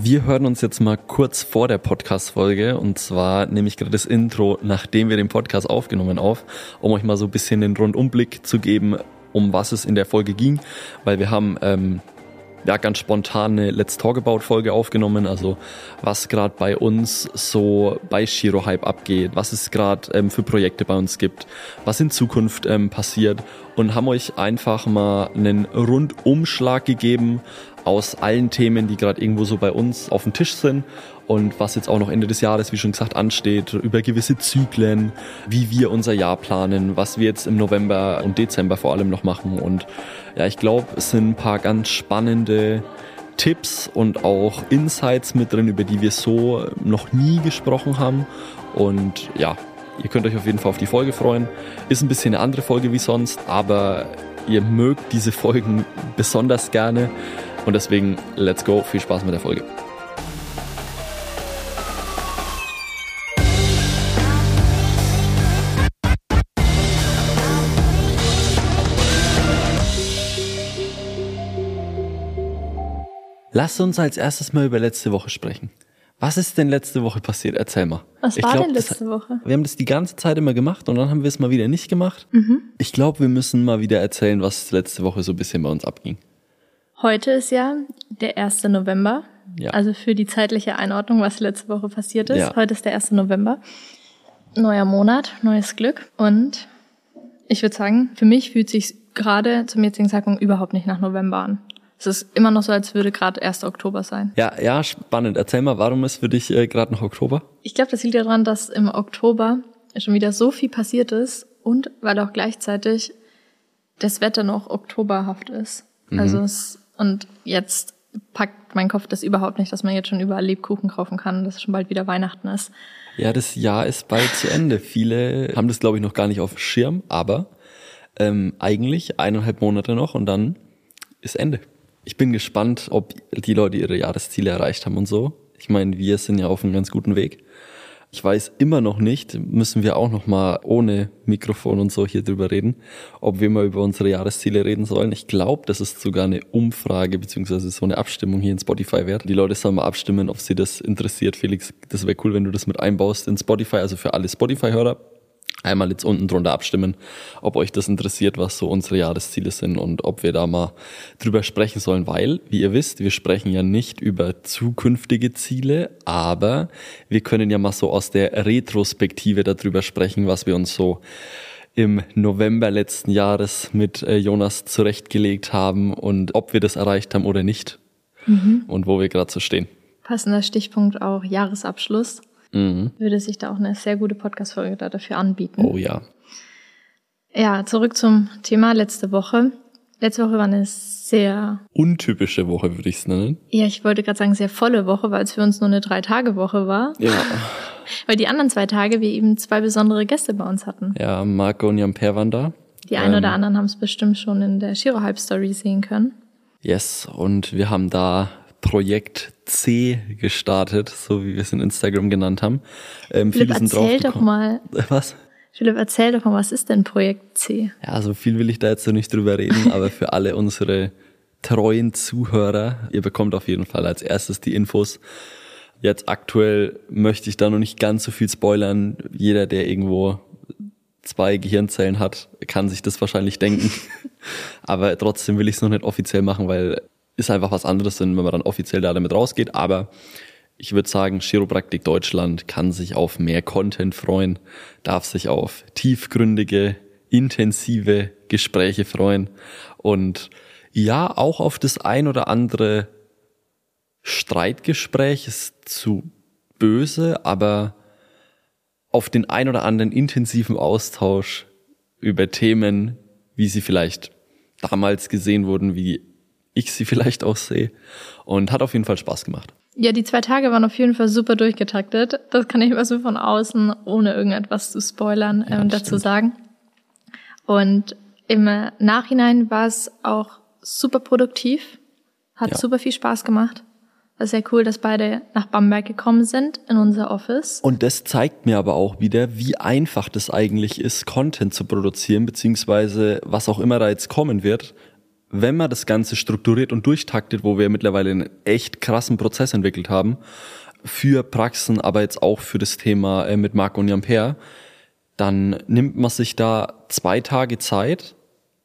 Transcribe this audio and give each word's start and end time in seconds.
Wir 0.00 0.24
hören 0.24 0.46
uns 0.46 0.60
jetzt 0.60 0.80
mal 0.80 0.96
kurz 0.96 1.42
vor 1.42 1.66
der 1.66 1.78
Podcast-Folge 1.78 2.78
und 2.78 3.00
zwar 3.00 3.46
nehme 3.46 3.66
ich 3.66 3.76
gerade 3.76 3.90
das 3.90 4.04
Intro, 4.04 4.56
nachdem 4.62 5.08
wir 5.08 5.16
den 5.16 5.28
Podcast 5.28 5.68
aufgenommen 5.68 6.20
auf, 6.20 6.44
um 6.80 6.92
euch 6.92 7.02
mal 7.02 7.16
so 7.16 7.24
ein 7.24 7.32
bisschen 7.32 7.62
den 7.62 7.76
Rundumblick 7.76 8.46
zu 8.46 8.60
geben, 8.60 8.96
um 9.32 9.52
was 9.52 9.72
es 9.72 9.84
in 9.84 9.96
der 9.96 10.06
Folge 10.06 10.34
ging, 10.34 10.60
weil 11.02 11.18
wir 11.18 11.30
haben 11.30 11.58
ähm, 11.62 12.00
ja, 12.64 12.76
ganz 12.76 12.98
spontan 12.98 13.52
eine 13.52 13.72
Let's 13.72 13.96
Talk 13.96 14.18
About 14.18 14.40
Folge 14.40 14.72
aufgenommen, 14.72 15.26
also 15.26 15.56
was 16.00 16.28
gerade 16.28 16.54
bei 16.56 16.76
uns 16.76 17.28
so 17.34 17.98
bei 18.08 18.24
Shiro 18.24 18.66
Hype 18.66 18.86
abgeht, 18.86 19.32
was 19.34 19.52
es 19.52 19.72
gerade 19.72 20.12
ähm, 20.12 20.30
für 20.30 20.44
Projekte 20.44 20.84
bei 20.84 20.96
uns 20.96 21.18
gibt, 21.18 21.48
was 21.84 21.98
in 21.98 22.10
Zukunft 22.10 22.66
ähm, 22.66 22.88
passiert 22.88 23.42
und 23.74 23.96
haben 23.96 24.06
euch 24.06 24.38
einfach 24.38 24.86
mal 24.86 25.30
einen 25.34 25.64
Rundumschlag 25.64 26.84
gegeben 26.84 27.40
aus 27.88 28.14
allen 28.14 28.50
Themen, 28.50 28.86
die 28.86 28.96
gerade 28.96 29.20
irgendwo 29.20 29.44
so 29.44 29.56
bei 29.56 29.72
uns 29.72 30.10
auf 30.10 30.22
dem 30.22 30.32
Tisch 30.32 30.54
sind 30.54 30.84
und 31.26 31.58
was 31.58 31.74
jetzt 31.74 31.88
auch 31.88 31.98
noch 31.98 32.08
Ende 32.08 32.26
des 32.26 32.40
Jahres, 32.40 32.72
wie 32.72 32.78
schon 32.78 32.92
gesagt, 32.92 33.16
ansteht, 33.16 33.72
über 33.74 34.02
gewisse 34.02 34.38
Zyklen, 34.38 35.12
wie 35.48 35.70
wir 35.70 35.90
unser 35.90 36.12
Jahr 36.12 36.36
planen, 36.36 36.96
was 36.96 37.18
wir 37.18 37.26
jetzt 37.26 37.46
im 37.46 37.56
November 37.56 38.22
und 38.24 38.38
Dezember 38.38 38.76
vor 38.76 38.92
allem 38.92 39.10
noch 39.10 39.24
machen. 39.24 39.58
Und 39.58 39.86
ja, 40.36 40.46
ich 40.46 40.56
glaube, 40.56 40.86
es 40.96 41.10
sind 41.10 41.30
ein 41.30 41.34
paar 41.34 41.58
ganz 41.58 41.88
spannende 41.88 42.82
Tipps 43.36 43.90
und 43.92 44.24
auch 44.24 44.62
Insights 44.70 45.34
mit 45.34 45.52
drin, 45.52 45.68
über 45.68 45.84
die 45.84 46.00
wir 46.00 46.10
so 46.10 46.66
noch 46.82 47.12
nie 47.12 47.40
gesprochen 47.40 47.98
haben. 47.98 48.26
Und 48.74 49.30
ja, 49.36 49.56
ihr 50.02 50.08
könnt 50.08 50.26
euch 50.26 50.36
auf 50.36 50.46
jeden 50.46 50.58
Fall 50.58 50.70
auf 50.70 50.78
die 50.78 50.86
Folge 50.86 51.12
freuen. 51.12 51.48
Ist 51.88 52.02
ein 52.02 52.08
bisschen 52.08 52.34
eine 52.34 52.42
andere 52.42 52.62
Folge 52.62 52.92
wie 52.92 52.98
sonst, 52.98 53.40
aber 53.46 54.06
ihr 54.48 54.62
mögt 54.62 55.12
diese 55.12 55.32
Folgen 55.32 55.84
besonders 56.16 56.70
gerne. 56.70 57.10
Und 57.68 57.74
deswegen, 57.74 58.16
let's 58.36 58.64
go. 58.64 58.82
Viel 58.82 58.98
Spaß 58.98 59.24
mit 59.26 59.34
der 59.34 59.40
Folge. 59.40 59.62
Lass 73.52 73.78
uns 73.80 73.98
als 73.98 74.16
erstes 74.16 74.54
mal 74.54 74.64
über 74.64 74.78
letzte 74.78 75.12
Woche 75.12 75.28
sprechen. 75.28 75.68
Was 76.18 76.38
ist 76.38 76.56
denn 76.56 76.70
letzte 76.70 77.02
Woche 77.02 77.20
passiert? 77.20 77.56
Erzähl 77.56 77.84
mal. 77.84 78.02
Was 78.22 78.38
ich 78.38 78.42
war 78.44 78.52
glaub, 78.54 78.64
denn 78.64 78.74
das- 78.74 78.88
letzte 78.88 79.10
Woche? 79.10 79.40
Wir 79.44 79.52
haben 79.52 79.62
das 79.62 79.76
die 79.76 79.84
ganze 79.84 80.16
Zeit 80.16 80.38
immer 80.38 80.54
gemacht 80.54 80.88
und 80.88 80.96
dann 80.96 81.10
haben 81.10 81.22
wir 81.22 81.28
es 81.28 81.38
mal 81.38 81.50
wieder 81.50 81.68
nicht 81.68 81.90
gemacht. 81.90 82.26
Mhm. 82.32 82.62
Ich 82.78 82.92
glaube, 82.92 83.20
wir 83.20 83.28
müssen 83.28 83.62
mal 83.62 83.80
wieder 83.80 84.00
erzählen, 84.00 84.40
was 84.40 84.70
letzte 84.72 85.02
Woche 85.02 85.22
so 85.22 85.32
ein 85.32 85.36
bisschen 85.36 85.62
bei 85.62 85.68
uns 85.68 85.84
abging. 85.84 86.16
Heute 87.00 87.30
ist 87.30 87.50
ja 87.50 87.76
der 88.08 88.36
1. 88.36 88.64
November. 88.64 89.22
Ja. 89.58 89.70
Also 89.70 89.92
für 89.92 90.14
die 90.14 90.26
zeitliche 90.26 90.76
Einordnung, 90.76 91.20
was 91.20 91.38
letzte 91.38 91.68
Woche 91.68 91.88
passiert 91.88 92.28
ist. 92.30 92.38
Ja. 92.38 92.56
Heute 92.56 92.74
ist 92.74 92.84
der 92.84 92.94
1. 92.94 93.12
November. 93.12 93.60
Neuer 94.56 94.84
Monat, 94.84 95.32
neues 95.42 95.76
Glück. 95.76 96.10
Und 96.16 96.66
ich 97.46 97.62
würde 97.62 97.76
sagen, 97.76 98.10
für 98.16 98.24
mich 98.24 98.50
fühlt 98.50 98.68
sich 98.68 98.96
gerade 99.14 99.66
zum 99.66 99.84
jetzigen 99.84 100.08
Zeitpunkt 100.08 100.42
überhaupt 100.42 100.72
nicht 100.72 100.86
nach 100.86 101.00
November 101.00 101.38
an. 101.38 101.58
Es 102.00 102.06
ist 102.06 102.36
immer 102.36 102.50
noch 102.50 102.62
so, 102.62 102.72
als 102.72 102.94
würde 102.94 103.12
gerade 103.12 103.42
1. 103.42 103.64
Oktober 103.64 104.02
sein. 104.02 104.32
Ja, 104.36 104.52
ja, 104.60 104.82
spannend. 104.82 105.36
Erzähl 105.36 105.62
mal, 105.62 105.78
warum 105.78 106.04
ist 106.04 106.16
für 106.16 106.28
dich 106.28 106.50
äh, 106.50 106.66
gerade 106.66 106.92
noch 106.92 107.02
Oktober? 107.02 107.42
Ich 107.62 107.74
glaube, 107.74 107.90
das 107.90 108.02
liegt 108.02 108.16
daran, 108.16 108.44
dass 108.44 108.68
im 108.68 108.88
Oktober 108.88 109.58
schon 109.96 110.14
wieder 110.14 110.32
so 110.32 110.50
viel 110.50 110.68
passiert 110.68 111.12
ist 111.12 111.46
und 111.62 111.90
weil 112.00 112.18
auch 112.18 112.32
gleichzeitig 112.32 113.14
das 113.98 114.20
Wetter 114.20 114.44
noch 114.44 114.70
oktoberhaft 114.70 115.50
ist. 115.50 115.84
Also 116.16 116.38
es, 116.38 116.78
und 116.98 117.26
jetzt 117.44 117.94
packt 118.34 118.74
mein 118.74 118.88
Kopf 118.88 119.06
das 119.06 119.22
überhaupt 119.22 119.58
nicht, 119.58 119.72
dass 119.72 119.82
man 119.82 119.94
jetzt 119.94 120.08
schon 120.08 120.20
überall 120.20 120.44
Lebkuchen 120.44 120.90
kaufen 120.90 121.16
kann, 121.16 121.44
dass 121.44 121.62
schon 121.62 121.72
bald 121.72 121.90
wieder 121.90 122.06
Weihnachten 122.06 122.48
ist. 122.48 122.70
Ja, 123.16 123.32
das 123.32 123.54
Jahr 123.54 123.86
ist 123.86 124.08
bald 124.08 124.28
zu 124.34 124.50
Ende. 124.50 124.78
Viele 124.78 125.52
haben 125.56 125.68
das, 125.68 125.80
glaube 125.80 125.96
ich, 125.96 126.02
noch 126.02 126.14
gar 126.14 126.28
nicht 126.28 126.40
auf 126.40 126.54
dem 126.54 126.58
Schirm, 126.58 127.02
aber 127.08 127.46
ähm, 128.18 128.54
eigentlich 128.58 129.18
eineinhalb 129.18 129.60
Monate 129.60 129.94
noch 129.94 130.14
und 130.14 130.26
dann 130.26 130.56
ist 131.20 131.36
Ende. 131.36 131.60
Ich 132.04 132.16
bin 132.16 132.32
gespannt, 132.32 132.88
ob 132.90 133.14
die 133.32 133.54
Leute 133.54 133.76
ihre 133.76 133.96
Jahresziele 133.96 134.50
erreicht 134.50 134.86
haben 134.86 134.96
und 134.96 135.06
so. 135.06 135.32
Ich 135.58 135.68
meine, 135.68 135.98
wir 135.98 136.18
sind 136.18 136.38
ja 136.38 136.46
auf 136.46 136.64
einem 136.64 136.72
ganz 136.72 136.90
guten 136.90 137.16
Weg. 137.16 137.44
Ich 138.10 138.24
weiß 138.24 138.52
immer 138.56 138.80
noch 138.80 138.98
nicht, 139.00 139.38
müssen 139.38 139.82
wir 139.82 139.96
auch 139.96 140.10
noch 140.10 140.26
mal 140.26 140.60
ohne 140.64 141.10
Mikrofon 141.26 141.78
und 141.78 141.92
so 141.92 142.06
hier 142.06 142.22
drüber 142.22 142.50
reden, 142.50 142.76
ob 143.20 143.38
wir 143.38 143.50
mal 143.50 143.66
über 143.66 143.82
unsere 143.82 144.08
Jahresziele 144.08 144.64
reden 144.64 144.86
sollen. 144.86 145.12
Ich 145.12 145.26
glaube, 145.26 145.64
das 145.66 145.82
ist 145.82 146.00
sogar 146.00 146.24
eine 146.24 146.40
Umfrage 146.50 147.18
beziehungsweise 147.18 147.70
so 147.70 147.84
eine 147.84 147.98
Abstimmung 147.98 148.40
hier 148.40 148.52
in 148.52 148.58
Spotify 148.58 149.06
wert. 149.06 149.28
Die 149.28 149.34
Leute 149.34 149.54
sollen 149.54 149.74
mal 149.74 149.84
abstimmen, 149.84 150.30
ob 150.30 150.38
sie 150.38 150.54
das 150.54 150.80
interessiert. 150.80 151.36
Felix, 151.36 151.74
das 151.90 152.06
wäre 152.06 152.16
cool, 152.24 152.32
wenn 152.32 152.44
du 152.44 152.50
das 152.50 152.66
mit 152.66 152.80
einbaust 152.80 153.28
in 153.28 153.36
Spotify, 153.36 153.76
also 153.76 153.96
für 153.98 154.14
alle 154.14 154.26
Spotify-Hörer. 154.26 154.96
Einmal 155.64 155.90
jetzt 155.90 156.04
unten 156.04 156.28
drunter 156.28 156.52
abstimmen, 156.52 156.96
ob 157.42 157.56
euch 157.56 157.72
das 157.72 157.88
interessiert, 157.88 158.38
was 158.38 158.58
so 158.58 158.68
unsere 158.68 158.96
Jahresziele 158.98 159.50
sind 159.50 159.76
und 159.76 160.04
ob 160.04 160.22
wir 160.22 160.32
da 160.32 160.46
mal 160.46 160.72
drüber 161.18 161.42
sprechen 161.42 161.80
sollen, 161.80 162.06
weil, 162.06 162.40
wie 162.48 162.60
ihr 162.60 162.72
wisst, 162.72 163.00
wir 163.00 163.10
sprechen 163.10 163.52
ja 163.52 163.64
nicht 163.64 164.00
über 164.00 164.44
zukünftige 164.44 165.32
Ziele, 165.34 165.90
aber 166.04 166.68
wir 167.08 167.22
können 167.22 167.50
ja 167.50 167.58
mal 167.58 167.72
so 167.72 167.90
aus 167.90 168.10
der 168.10 168.46
Retrospektive 168.46 169.42
darüber 169.42 169.82
sprechen, 169.82 170.28
was 170.28 170.46
wir 170.46 170.54
uns 170.54 170.74
so 170.74 171.00
im 171.74 172.02
November 172.14 172.70
letzten 172.70 173.10
Jahres 173.10 173.70
mit 173.72 174.02
äh, 174.02 174.16
Jonas 174.16 174.64
zurechtgelegt 174.64 175.52
haben 175.52 175.92
und 175.92 176.34
ob 176.34 176.52
wir 176.52 176.60
das 176.60 176.76
erreicht 176.76 177.14
haben 177.14 177.24
oder 177.24 177.42
nicht 177.42 177.78
und 178.66 178.86
wo 178.86 179.00
wir 179.00 179.08
gerade 179.08 179.30
so 179.32 179.40
stehen. 179.40 179.68
Passender 180.02 180.42
Stichpunkt 180.42 181.02
auch 181.02 181.24
Jahresabschluss. 181.24 182.22
Mhm. 182.52 182.92
Würde 182.98 183.20
sich 183.20 183.38
da 183.38 183.50
auch 183.52 183.56
eine 183.56 183.74
sehr 183.74 183.96
gute 183.96 184.14
Podcast-Folge 184.14 184.76
da 184.76 184.88
dafür 184.88 185.18
anbieten. 185.18 185.64
Oh 185.64 185.76
ja. 185.76 186.02
Ja, 187.34 187.64
zurück 187.66 187.96
zum 187.96 188.28
Thema 188.42 188.72
letzte 188.72 189.12
Woche. 189.12 189.52
Letzte 190.00 190.24
Woche 190.24 190.38
war 190.38 190.44
eine 190.44 190.64
sehr, 190.64 191.60
Untypische 191.72 192.46
Woche 192.46 192.76
würde 192.76 192.88
ich 192.88 192.96
es 192.98 193.08
nennen. 193.08 193.36
ja, 193.50 193.66
ich 193.66 193.84
wollte 193.84 194.02
gerade 194.02 194.16
sagen, 194.18 194.34
sehr 194.34 194.48
volle 194.48 194.86
Woche, 194.86 195.10
weil 195.10 195.24
es 195.24 195.32
für 195.32 195.42
uns 195.42 195.60
nur 195.60 195.66
eine 195.68 195.80
Drei-Tage-Woche 195.80 196.66
war. 196.66 196.92
Ja. 196.98 197.10
Weil 198.06 198.16
die 198.16 198.28
anderen 198.28 198.50
zwei 198.50 198.66
Tage 198.66 199.00
wir 199.00 199.08
eben 199.08 199.38
zwei 199.38 199.62
besondere 199.62 200.04
Gäste 200.04 200.34
bei 200.34 200.44
uns 200.46 200.66
hatten. 200.66 200.92
Ja, 200.98 201.24
Marco 201.24 201.68
und 201.70 201.78
Jan-Per 201.78 202.14
waren 202.14 202.30
da. 202.30 202.52
Die 202.90 202.98
einen 202.98 203.14
oder 203.14 203.28
Ähm, 203.28 203.34
anderen 203.34 203.56
haben 203.56 203.64
es 203.64 203.76
bestimmt 203.76 204.18
schon 204.18 204.42
in 204.42 204.60
der 204.60 204.74
Shiro 204.74 205.00
Hype 205.00 205.18
Story 205.18 205.54
sehen 205.54 205.80
können. 205.80 206.12
Yes, 206.60 207.06
und 207.10 207.54
wir 207.54 207.70
haben 207.70 207.88
da 207.88 208.28
Projekt 208.60 209.32
C 209.44 209.98
gestartet, 210.20 210.88
so 210.88 211.24
wie 211.24 211.34
wir 211.34 211.42
es 211.42 211.52
in 211.52 211.60
Instagram 211.60 212.10
genannt 212.10 212.42
haben. 212.42 212.60
Ähm, 213.10 213.32
Philipp, 213.32 213.50
erzähl 213.50 214.00
doch 214.00 214.20
mal, 214.20 214.60
Was? 214.88 215.14
Philipp, 215.52 215.76
erzähl 215.76 216.12
doch 216.12 216.24
mal, 216.24 216.34
was 216.34 216.52
ist 216.52 216.68
denn 216.68 216.84
Projekt 216.84 217.36
C? 217.36 217.72
Ja, 217.84 218.00
so 218.00 218.14
viel 218.14 218.38
will 218.38 218.48
ich 218.48 218.58
da 218.60 218.68
jetzt 218.68 218.84
so 218.84 218.92
nicht 218.92 219.12
drüber 219.12 219.38
reden, 219.38 219.72
aber 219.72 219.90
für 219.90 220.12
alle 220.12 220.36
unsere 220.36 220.92
treuen 221.42 221.94
Zuhörer, 221.94 222.88
ihr 222.92 223.02
bekommt 223.02 223.34
auf 223.34 223.48
jeden 223.48 223.66
Fall 223.66 223.86
als 223.86 224.02
erstes 224.02 224.40
die 224.40 224.54
Infos. 224.54 225.00
Jetzt 225.80 226.08
aktuell 226.08 226.80
möchte 226.90 227.30
ich 227.30 227.36
da 227.36 227.50
noch 227.50 227.58
nicht 227.58 227.78
ganz 227.78 228.04
so 228.04 228.10
viel 228.10 228.28
spoilern. 228.28 228.96
Jeder, 229.12 229.46
der 229.46 229.68
irgendwo 229.68 230.20
zwei 231.02 231.36
Gehirnzellen 231.38 231.98
hat, 231.98 232.28
kann 232.46 232.68
sich 232.68 232.82
das 232.82 233.00
wahrscheinlich 233.00 233.38
denken. 233.38 233.70
Aber 234.62 234.96
trotzdem 234.98 235.38
will 235.38 235.48
ich 235.48 235.56
es 235.56 235.62
noch 235.62 235.68
nicht 235.68 235.84
offiziell 235.84 236.22
machen, 236.22 236.48
weil 236.48 236.82
ist 237.18 237.30
einfach 237.30 237.50
was 237.50 237.66
anderes, 237.66 238.00
wenn 238.00 238.14
man 238.14 238.30
dann 238.30 238.42
offiziell 238.42 238.80
da 238.80 238.94
damit 238.94 239.12
rausgeht. 239.12 239.54
Aber 239.54 239.90
ich 240.56 240.72
würde 240.72 240.88
sagen, 240.88 241.20
Chiropraktik 241.20 241.84
Deutschland 241.84 242.48
kann 242.48 242.72
sich 242.72 242.94
auf 242.94 243.18
mehr 243.18 243.42
Content 243.42 243.94
freuen, 243.94 244.38
darf 244.82 245.04
sich 245.04 245.28
auf 245.28 245.64
tiefgründige, 245.74 246.76
intensive 247.10 248.10
Gespräche 248.28 248.84
freuen 248.84 249.30
und 249.78 250.30
ja, 250.72 251.16
auch 251.16 251.40
auf 251.40 251.58
das 251.58 251.78
ein 251.78 252.06
oder 252.06 252.28
andere 252.28 252.88
Streitgespräch 254.02 255.26
ist 255.26 255.68
zu 255.68 256.10
böse, 256.58 257.24
aber 257.24 257.74
auf 258.90 259.10
den 259.10 259.28
ein 259.28 259.48
oder 259.48 259.64
anderen 259.64 259.90
intensiven 259.90 260.56
Austausch 260.56 261.46
über 262.00 262.30
Themen, 262.30 262.96
wie 263.34 263.48
sie 263.48 263.60
vielleicht 263.60 264.12
damals 264.60 265.08
gesehen 265.08 265.46
wurden, 265.46 265.74
wie 265.74 266.07
ich 266.58 266.72
sie 266.72 266.84
vielleicht 266.84 267.24
auch 267.24 267.36
sehe. 267.36 267.70
Und 268.24 268.52
hat 268.52 268.62
auf 268.62 268.72
jeden 268.72 268.84
Fall 268.84 268.96
Spaß 268.96 269.24
gemacht. 269.24 269.52
Ja, 269.76 269.92
die 269.92 270.02
zwei 270.04 270.20
Tage 270.20 270.50
waren 270.50 270.64
auf 270.64 270.76
jeden 270.76 270.94
Fall 270.94 271.08
super 271.08 271.36
durchgetaktet. 271.36 272.18
Das 272.30 272.48
kann 272.48 272.60
ich 272.62 272.70
mal 272.72 272.84
so 272.84 272.98
von 272.98 273.16
außen, 273.16 273.72
ohne 273.84 274.12
irgendetwas 274.14 274.72
zu 274.72 274.80
spoilern, 274.80 275.44
Ja, 275.48 275.60
ähm, 275.60 275.68
dazu 275.68 275.86
stimmt. 275.86 276.02
sagen. 276.02 276.32
Und 277.46 277.96
im 278.26 278.44
Nachhinein 278.78 279.50
war 279.50 279.66
es 279.66 279.90
auch 280.02 280.40
super 280.60 281.00
produktiv, 281.00 281.78
hat 282.34 282.50
Ja. 282.50 282.58
super 282.58 282.78
viel 282.78 282.92
Spaß 282.92 283.24
gemacht. 283.24 283.62
War 284.18 284.26
sehr 284.26 284.42
cool, 284.50 284.64
dass 284.64 284.78
beide 284.78 285.22
nach 285.32 285.46
Bamberg 285.46 285.86
gekommen 285.86 286.24
sind 286.24 286.58
in 286.68 286.76
unser 286.76 287.10
Office. 287.12 287.60
Und 287.62 287.84
das 287.84 288.02
zeigt 288.02 288.46
mir 288.46 288.58
aber 288.58 288.74
auch 288.74 288.98
wieder, 289.00 289.36
wie 289.38 289.56
einfach 289.56 290.08
das 290.08 290.28
eigentlich 290.28 290.80
ist, 290.80 291.06
Content 291.06 291.54
zu 291.54 291.64
produzieren, 291.64 292.26
beziehungsweise 292.26 293.20
was 293.24 293.48
auch 293.48 293.60
immer 293.60 293.78
da 293.78 293.88
jetzt 293.88 294.08
kommen 294.08 294.42
wird. 294.42 294.74
Wenn 295.30 295.56
man 295.56 295.70
das 295.70 295.86
Ganze 295.86 296.16
strukturiert 296.16 296.72
und 296.72 296.86
durchtaktet, 296.86 297.44
wo 297.44 297.58
wir 297.58 297.68
mittlerweile 297.68 298.10
einen 298.10 298.30
echt 298.44 298.80
krassen 298.80 299.16
Prozess 299.16 299.52
entwickelt 299.52 299.88
haben, 299.88 300.18
für 300.84 301.22
Praxen, 301.22 301.80
aber 301.80 302.00
jetzt 302.00 302.22
auch 302.22 302.40
für 302.40 302.58
das 302.58 302.76
Thema 302.76 303.26
äh, 303.26 303.36
mit 303.36 303.54
Marco 303.54 303.80
und 303.80 303.90
Ampere, 303.90 304.36
dann 305.16 305.58
nimmt 305.66 305.96
man 305.96 306.10
sich 306.10 306.36
da 306.36 306.84
zwei 306.88 307.20
Tage 307.20 307.58
Zeit 307.58 308.14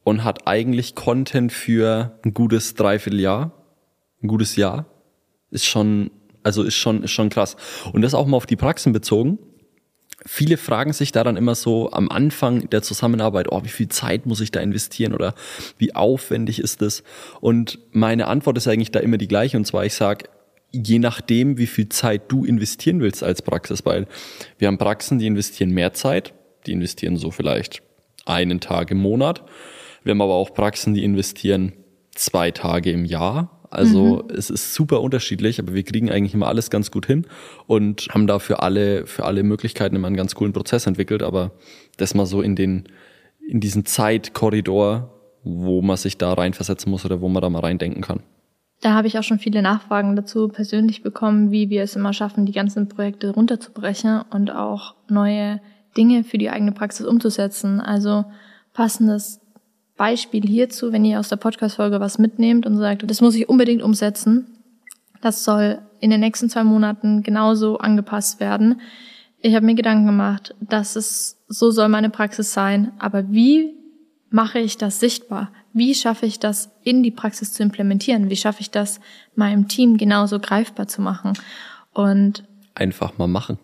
und 0.04 0.22
hat 0.22 0.46
eigentlich 0.46 0.94
Content 0.94 1.52
für 1.52 2.18
ein 2.24 2.32
gutes 2.32 2.74
Dreivierteljahr, 2.74 3.52
ein 4.22 4.28
gutes 4.28 4.56
Jahr. 4.56 4.86
Ist 5.50 5.66
schon, 5.66 6.10
also 6.42 6.62
ist 6.62 6.76
schon, 6.76 7.02
ist 7.02 7.10
schon 7.10 7.30
krass. 7.30 7.56
Und 7.92 8.02
das 8.02 8.14
auch 8.14 8.26
mal 8.26 8.36
auf 8.36 8.46
die 8.46 8.56
Praxen 8.56 8.92
bezogen. 8.92 9.38
Viele 10.26 10.56
fragen 10.56 10.92
sich 10.92 11.12
da 11.12 11.22
dann 11.22 11.36
immer 11.36 11.54
so 11.54 11.90
am 11.92 12.08
Anfang 12.08 12.70
der 12.70 12.82
Zusammenarbeit, 12.82 13.52
oh, 13.52 13.62
wie 13.62 13.68
viel 13.68 13.88
Zeit 13.88 14.24
muss 14.24 14.40
ich 14.40 14.50
da 14.50 14.60
investieren 14.60 15.12
oder 15.12 15.34
wie 15.76 15.94
aufwendig 15.94 16.60
ist 16.60 16.80
das? 16.80 17.02
Und 17.40 17.78
meine 17.92 18.26
Antwort 18.26 18.56
ist 18.56 18.66
eigentlich 18.66 18.90
da 18.90 19.00
immer 19.00 19.18
die 19.18 19.28
gleiche 19.28 19.56
und 19.56 19.66
zwar 19.66 19.84
ich 19.84 19.94
sage, 19.94 20.24
je 20.72 20.98
nachdem, 20.98 21.58
wie 21.58 21.66
viel 21.66 21.88
Zeit 21.88 22.22
du 22.28 22.44
investieren 22.44 23.00
willst 23.00 23.22
als 23.22 23.42
Praxis, 23.42 23.84
weil 23.84 24.06
wir 24.58 24.68
haben 24.68 24.78
Praxen, 24.78 25.18
die 25.18 25.26
investieren 25.26 25.70
mehr 25.70 25.92
Zeit, 25.92 26.34
die 26.66 26.72
investieren 26.72 27.16
so 27.16 27.30
vielleicht 27.30 27.82
einen 28.24 28.60
Tag 28.60 28.90
im 28.90 28.98
Monat. 28.98 29.44
Wir 30.02 30.12
haben 30.12 30.22
aber 30.22 30.34
auch 30.34 30.52
Praxen, 30.52 30.94
die 30.94 31.04
investieren 31.04 31.74
zwei 32.14 32.50
Tage 32.50 32.90
im 32.90 33.04
Jahr 33.04 33.63
also 33.74 34.22
mhm. 34.22 34.34
es 34.36 34.50
ist 34.50 34.74
super 34.74 35.00
unterschiedlich, 35.00 35.58
aber 35.58 35.74
wir 35.74 35.82
kriegen 35.82 36.10
eigentlich 36.10 36.34
immer 36.34 36.46
alles 36.46 36.70
ganz 36.70 36.90
gut 36.90 37.06
hin 37.06 37.26
und 37.66 38.08
haben 38.10 38.26
da 38.26 38.38
für 38.38 38.62
alle, 38.62 39.06
für 39.06 39.24
alle 39.24 39.42
Möglichkeiten 39.42 39.96
immer 39.96 40.06
einen 40.06 40.16
ganz 40.16 40.34
coolen 40.34 40.52
Prozess 40.52 40.86
entwickelt. 40.86 41.22
Aber 41.22 41.52
das 41.96 42.14
mal 42.14 42.26
so 42.26 42.42
in 42.42 42.56
den, 42.56 42.84
in 43.46 43.60
diesen 43.60 43.84
Zeitkorridor, 43.84 45.10
wo 45.42 45.82
man 45.82 45.96
sich 45.96 46.16
da 46.18 46.32
reinversetzen 46.32 46.90
muss 46.90 47.04
oder 47.04 47.20
wo 47.20 47.28
man 47.28 47.42
da 47.42 47.50
mal 47.50 47.60
reindenken 47.60 48.02
kann. 48.02 48.20
Da 48.80 48.92
habe 48.92 49.06
ich 49.06 49.18
auch 49.18 49.22
schon 49.22 49.38
viele 49.38 49.62
Nachfragen 49.62 50.14
dazu 50.14 50.48
persönlich 50.48 51.02
bekommen, 51.02 51.50
wie 51.50 51.70
wir 51.70 51.82
es 51.82 51.96
immer 51.96 52.12
schaffen, 52.12 52.44
die 52.44 52.52
ganzen 52.52 52.88
Projekte 52.88 53.30
runterzubrechen 53.30 54.22
und 54.30 54.50
auch 54.50 54.94
neue 55.08 55.60
Dinge 55.96 56.24
für 56.24 56.38
die 56.38 56.50
eigene 56.50 56.72
Praxis 56.72 57.06
umzusetzen. 57.06 57.80
Also 57.80 58.24
passendes 58.72 59.40
Beispiel 59.96 60.42
hierzu, 60.42 60.92
wenn 60.92 61.04
ihr 61.04 61.20
aus 61.20 61.28
der 61.28 61.36
Podcast-Folge 61.36 62.00
was 62.00 62.18
mitnehmt 62.18 62.66
und 62.66 62.76
sagt, 62.76 63.08
das 63.08 63.20
muss 63.20 63.34
ich 63.34 63.48
unbedingt 63.48 63.82
umsetzen, 63.82 64.46
das 65.20 65.44
soll 65.44 65.78
in 66.00 66.10
den 66.10 66.20
nächsten 66.20 66.50
zwei 66.50 66.64
Monaten 66.64 67.22
genauso 67.22 67.78
angepasst 67.78 68.40
werden. 68.40 68.80
Ich 69.40 69.54
habe 69.54 69.64
mir 69.64 69.74
Gedanken 69.74 70.06
gemacht, 70.06 70.54
dass 70.60 70.96
es 70.96 71.38
so 71.48 71.70
soll 71.70 71.88
meine 71.88 72.10
Praxis 72.10 72.52
sein, 72.52 72.92
aber 72.98 73.30
wie 73.30 73.74
mache 74.30 74.58
ich 74.58 74.76
das 74.76 75.00
sichtbar? 75.00 75.52
Wie 75.72 75.94
schaffe 75.94 76.26
ich 76.26 76.40
das 76.40 76.70
in 76.82 77.02
die 77.02 77.10
Praxis 77.10 77.52
zu 77.52 77.62
implementieren? 77.62 78.30
Wie 78.30 78.36
schaffe 78.36 78.60
ich 78.60 78.70
das 78.70 79.00
meinem 79.34 79.68
Team 79.68 79.96
genauso 79.96 80.40
greifbar 80.40 80.88
zu 80.88 81.00
machen? 81.00 81.34
Und 81.92 82.44
einfach 82.74 83.16
mal 83.16 83.28
machen. 83.28 83.58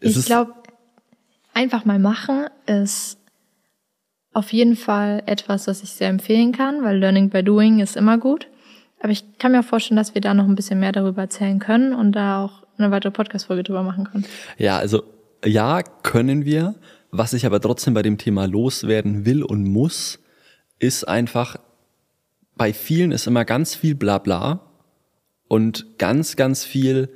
ich 0.00 0.24
glaube, 0.26 0.54
einfach 1.54 1.84
mal 1.84 1.98
machen 1.98 2.46
ist 2.66 3.18
auf 4.32 4.52
jeden 4.52 4.76
Fall 4.76 5.22
etwas, 5.26 5.66
was 5.66 5.82
ich 5.82 5.90
sehr 5.90 6.08
empfehlen 6.08 6.52
kann, 6.52 6.84
weil 6.84 6.98
Learning 6.98 7.30
by 7.30 7.42
Doing 7.42 7.80
ist 7.80 7.96
immer 7.96 8.18
gut. 8.18 8.46
Aber 9.00 9.10
ich 9.10 9.38
kann 9.38 9.52
mir 9.52 9.62
vorstellen, 9.62 9.96
dass 9.96 10.14
wir 10.14 10.20
da 10.20 10.34
noch 10.34 10.44
ein 10.44 10.54
bisschen 10.54 10.78
mehr 10.78 10.92
darüber 10.92 11.22
erzählen 11.22 11.58
können 11.58 11.94
und 11.94 12.12
da 12.12 12.44
auch 12.44 12.62
eine 12.78 12.90
weitere 12.90 13.10
Podcast-Folge 13.10 13.62
drüber 13.62 13.82
machen 13.82 14.04
können. 14.04 14.24
Ja, 14.58 14.78
also 14.78 15.02
ja, 15.44 15.82
können 15.82 16.44
wir. 16.44 16.74
Was 17.10 17.32
ich 17.32 17.44
aber 17.44 17.60
trotzdem 17.60 17.94
bei 17.94 18.02
dem 18.02 18.18
Thema 18.18 18.46
loswerden 18.46 19.24
will 19.24 19.42
und 19.42 19.64
muss, 19.64 20.20
ist 20.78 21.08
einfach, 21.08 21.56
bei 22.56 22.72
vielen 22.72 23.10
ist 23.10 23.26
immer 23.26 23.44
ganz 23.44 23.74
viel 23.74 23.94
Blabla 23.94 24.60
und 25.48 25.98
ganz, 25.98 26.36
ganz 26.36 26.64
viel, 26.64 27.08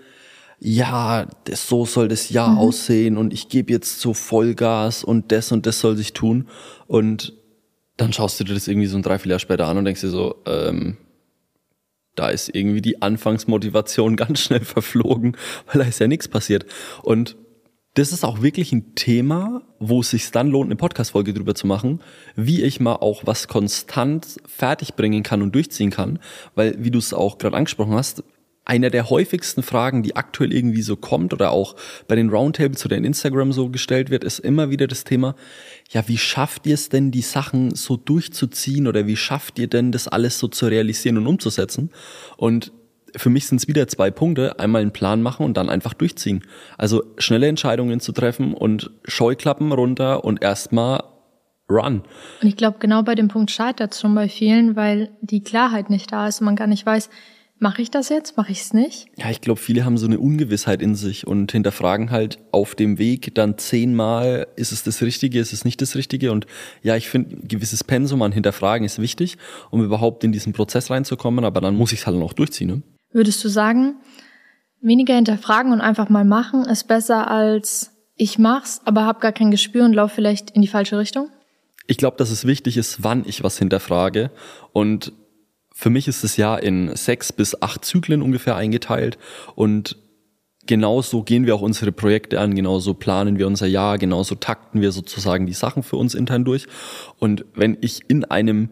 ja, 0.67 1.27
das, 1.45 1.69
so 1.69 1.85
soll 1.85 2.09
das 2.09 2.31
Jahr 2.31 2.53
mhm. 2.53 2.59
aussehen 2.59 3.17
und 3.19 3.35
ich 3.35 3.51
gebe 3.51 3.71
jetzt 3.71 4.01
so 4.01 4.15
Vollgas 4.15 5.05
und 5.05 5.31
das 5.31 5.53
und 5.53 5.67
das 5.67 5.79
soll 5.79 5.95
sich 5.95 6.15
tun. 6.15 6.49
Und 6.87 7.35
dann 7.99 8.15
schaust 8.15 8.41
du 8.41 8.45
dir 8.45 8.55
das 8.55 8.67
irgendwie 8.67 8.87
so 8.87 8.97
ein 8.97 9.03
Dreivierteljahr 9.03 9.41
später 9.41 9.67
an 9.67 9.77
und 9.77 9.85
denkst 9.85 10.01
dir 10.01 10.09
so, 10.09 10.37
ähm, 10.47 10.97
da 12.15 12.31
ist 12.31 12.49
irgendwie 12.49 12.81
die 12.81 13.03
Anfangsmotivation 13.03 14.17
ganz 14.17 14.41
schnell 14.41 14.65
verflogen, 14.65 15.37
weil 15.67 15.83
da 15.83 15.87
ist 15.87 15.99
ja 15.99 16.07
nichts 16.07 16.29
passiert. 16.29 16.65
Und 17.03 17.37
das 17.93 18.13
ist 18.13 18.25
auch 18.25 18.41
wirklich 18.41 18.73
ein 18.73 18.95
Thema, 18.95 19.61
wo 19.79 20.01
es 20.01 20.11
sich 20.11 20.31
dann 20.31 20.49
lohnt, 20.49 20.69
eine 20.69 20.77
Podcast-Folge 20.77 21.35
drüber 21.35 21.55
zu 21.55 21.67
machen, 21.67 22.01
wie 22.37 22.63
ich 22.63 22.81
mal 22.81 22.97
auch 22.97 23.27
was 23.27 23.49
konstant 23.49 24.39
fertigbringen 24.47 25.23
kann 25.23 25.43
und 25.43 25.55
durchziehen 25.55 25.91
kann. 25.91 26.21
Weil, 26.55 26.83
wie 26.83 26.91
du 26.91 26.99
es 26.99 27.13
auch 27.13 27.37
gerade 27.37 27.55
angesprochen 27.55 27.93
hast, 27.93 28.25
einer 28.65 28.91
der 28.91 29.11
häufigsten 29.11 29.63
Fragen, 29.63 30.03
die 30.03 30.17
aktuell 30.17 30.53
irgendwie 30.53 30.83
so 30.83 30.97
kommt 30.97 31.33
oder 31.33 31.51
auch 31.51 31.77
bei 32.09 32.17
den 32.17 32.31
Roundtables 32.31 32.85
oder 32.85 32.97
in 32.97 33.05
Instagram 33.05 33.53
so 33.53 33.69
gestellt 33.69 34.11
wird, 34.11 34.25
ist 34.25 34.39
immer 34.39 34.71
wieder 34.71 34.87
das 34.87 35.05
Thema, 35.05 35.35
ja, 35.91 36.07
wie 36.09 36.19
schafft 36.19 36.67
ihr 36.67 36.75
es 36.75 36.89
denn, 36.89 37.11
die 37.11 37.23
Sachen 37.23 37.75
so 37.75 37.97
durchzuziehen 37.97 38.87
oder 38.87 39.07
wie 39.07 39.17
schafft 39.17 39.59
ihr 39.59 39.69
denn, 39.69 39.93
das 39.93 40.09
alles 40.09 40.39
so 40.39 40.49
zu 40.49 40.67
realisieren 40.67 41.19
und 41.19 41.27
umzusetzen? 41.27 41.91
Und 42.37 42.73
für 43.17 43.31
mich 43.31 43.47
sind 43.47 43.59
es 43.59 43.69
wieder 43.69 43.87
zwei 43.87 44.11
Punkte. 44.11 44.59
Einmal 44.59 44.83
einen 44.83 44.93
Plan 44.93 45.23
machen 45.23 45.45
und 45.47 45.57
dann 45.57 45.69
einfach 45.69 45.95
durchziehen. 45.95 46.43
Also 46.79 47.05
schnelle 47.19 47.47
Entscheidungen 47.47 48.01
zu 48.01 48.13
treffen 48.13 48.55
und 48.55 48.91
Scheuklappen 49.05 49.73
runter 49.73 50.25
und 50.25 50.43
erstmal 50.43 51.05
run. 51.71 52.03
Und 52.43 52.49
ich 52.49 52.57
glaube, 52.57 52.79
genau 52.81 53.03
bei 53.03 53.15
dem 53.15 53.29
Punkt 53.29 53.51
scheitert 53.51 53.93
es 53.93 54.01
schon 54.01 54.15
bei 54.15 54.29
vielen, 54.29 54.77
weil 54.77 55.11
die 55.21 55.43
Klarheit 55.43 55.91
nicht 55.91 56.13
da 56.13 56.29
ist 56.29 56.41
und 56.41 56.47
man 56.47 56.57
gar 56.57 56.67
nicht 56.67 56.85
weiß, 56.85 57.09
Mache 57.59 57.83
ich 57.83 57.91
das 57.91 58.09
jetzt? 58.09 58.37
Mache 58.37 58.53
ich 58.53 58.63
es 58.63 58.75
nicht? 58.75 59.07
Ja, 59.17 59.31
ich 59.31 59.41
glaube, 59.41 59.61
viele 59.61 59.85
haben 59.85 59.97
so 59.97 60.07
eine 60.07 60.19
Ungewissheit 60.19 60.83
in 60.83 60.97
sich 60.97 61.27
und 61.27 61.53
hinterfragen 61.53 62.11
halt 62.11 62.39
auf 62.51 62.75
dem 62.75 62.99
Weg 62.99 63.35
dann 63.35 63.59
zehnmal, 63.59 64.49
ist 64.57 64.73
es 64.73 64.83
das 64.83 65.03
Richtige, 65.03 65.39
ist 65.39 65.53
es 65.53 65.65
nicht 65.65 65.81
das 65.81 65.95
Richtige? 65.95 66.33
Und 66.33 66.47
ja, 66.83 66.97
ich 66.97 67.09
finde, 67.09 67.37
ein 67.37 67.49
gewisses 67.49 67.85
Pensum 67.85 68.23
an 68.23 68.33
Hinterfragen 68.33 68.85
ist 68.85 68.99
wichtig, 69.01 69.39
um 69.71 69.85
überhaupt 69.85 70.25
in 70.25 70.33
diesen 70.33 70.53
Prozess 70.53 70.91
reinzukommen, 70.91 71.45
aber 71.45 71.61
dann 71.61 71.77
muss 71.77 71.93
ich 71.93 72.01
es 72.01 72.07
halt 72.07 72.19
noch 72.19 72.33
durchziehen. 72.33 72.69
Ne? 72.69 72.83
Würdest 73.13 73.43
du 73.45 73.49
sagen, 73.49 73.97
weniger 74.81 75.15
hinterfragen 75.15 75.73
und 75.73 75.81
einfach 75.81 76.09
mal 76.09 76.25
machen 76.25 76.65
ist 76.65 76.89
besser 76.89 77.31
als 77.31 77.93
ich 78.17 78.39
mach's, 78.39 78.81
aber 78.85 79.07
hab 79.07 79.21
gar 79.21 79.33
kein 79.33 79.51
Gespür 79.51 79.85
und 79.85 79.93
laufe 79.93 80.15
vielleicht 80.15 80.51
in 80.51 80.63
die 80.63 80.69
falsche 80.69 80.99
Richtung? 80.99 81.31
Ich 81.87 81.99
glaube, 81.99 82.17
dass 82.17 82.31
es 82.31 82.47
wichtig 82.47 82.77
ist, 82.77 83.03
wann 83.03 83.25
ich 83.27 83.43
was 83.43 83.59
hinterfrage 83.59 84.31
und 84.73 85.13
für 85.77 85.91
mich 85.91 86.07
ist 86.09 86.23
das 86.23 86.37
Jahr 86.37 86.63
in 86.63 86.95
sechs 86.95 87.33
bis 87.33 87.61
acht 87.61 87.85
Zyklen 87.85 88.23
ungefähr 88.23 88.55
eingeteilt 88.55 89.19
und 89.57 89.97
genauso 90.67 91.25
gehen 91.25 91.47
wir 91.47 91.57
auch 91.57 91.61
unsere 91.61 91.93
Projekte 91.93 92.41
an, 92.41 92.55
genauso 92.55 92.95
planen 92.95 93.39
wir 93.39 93.49
unser 93.49 93.67
Jahr, 93.67 93.99
genauso 93.99 94.37
takten 94.37 94.81
wir 94.81 94.93
sozusagen 94.93 95.47
die 95.47 95.53
Sachen 95.53 95.83
für 95.83 95.97
uns 95.97 96.15
intern 96.15 96.45
durch. 96.45 96.67
Und 97.19 97.45
wenn 97.55 97.77
ich 97.81 98.09
in 98.09 98.25
einem 98.25 98.71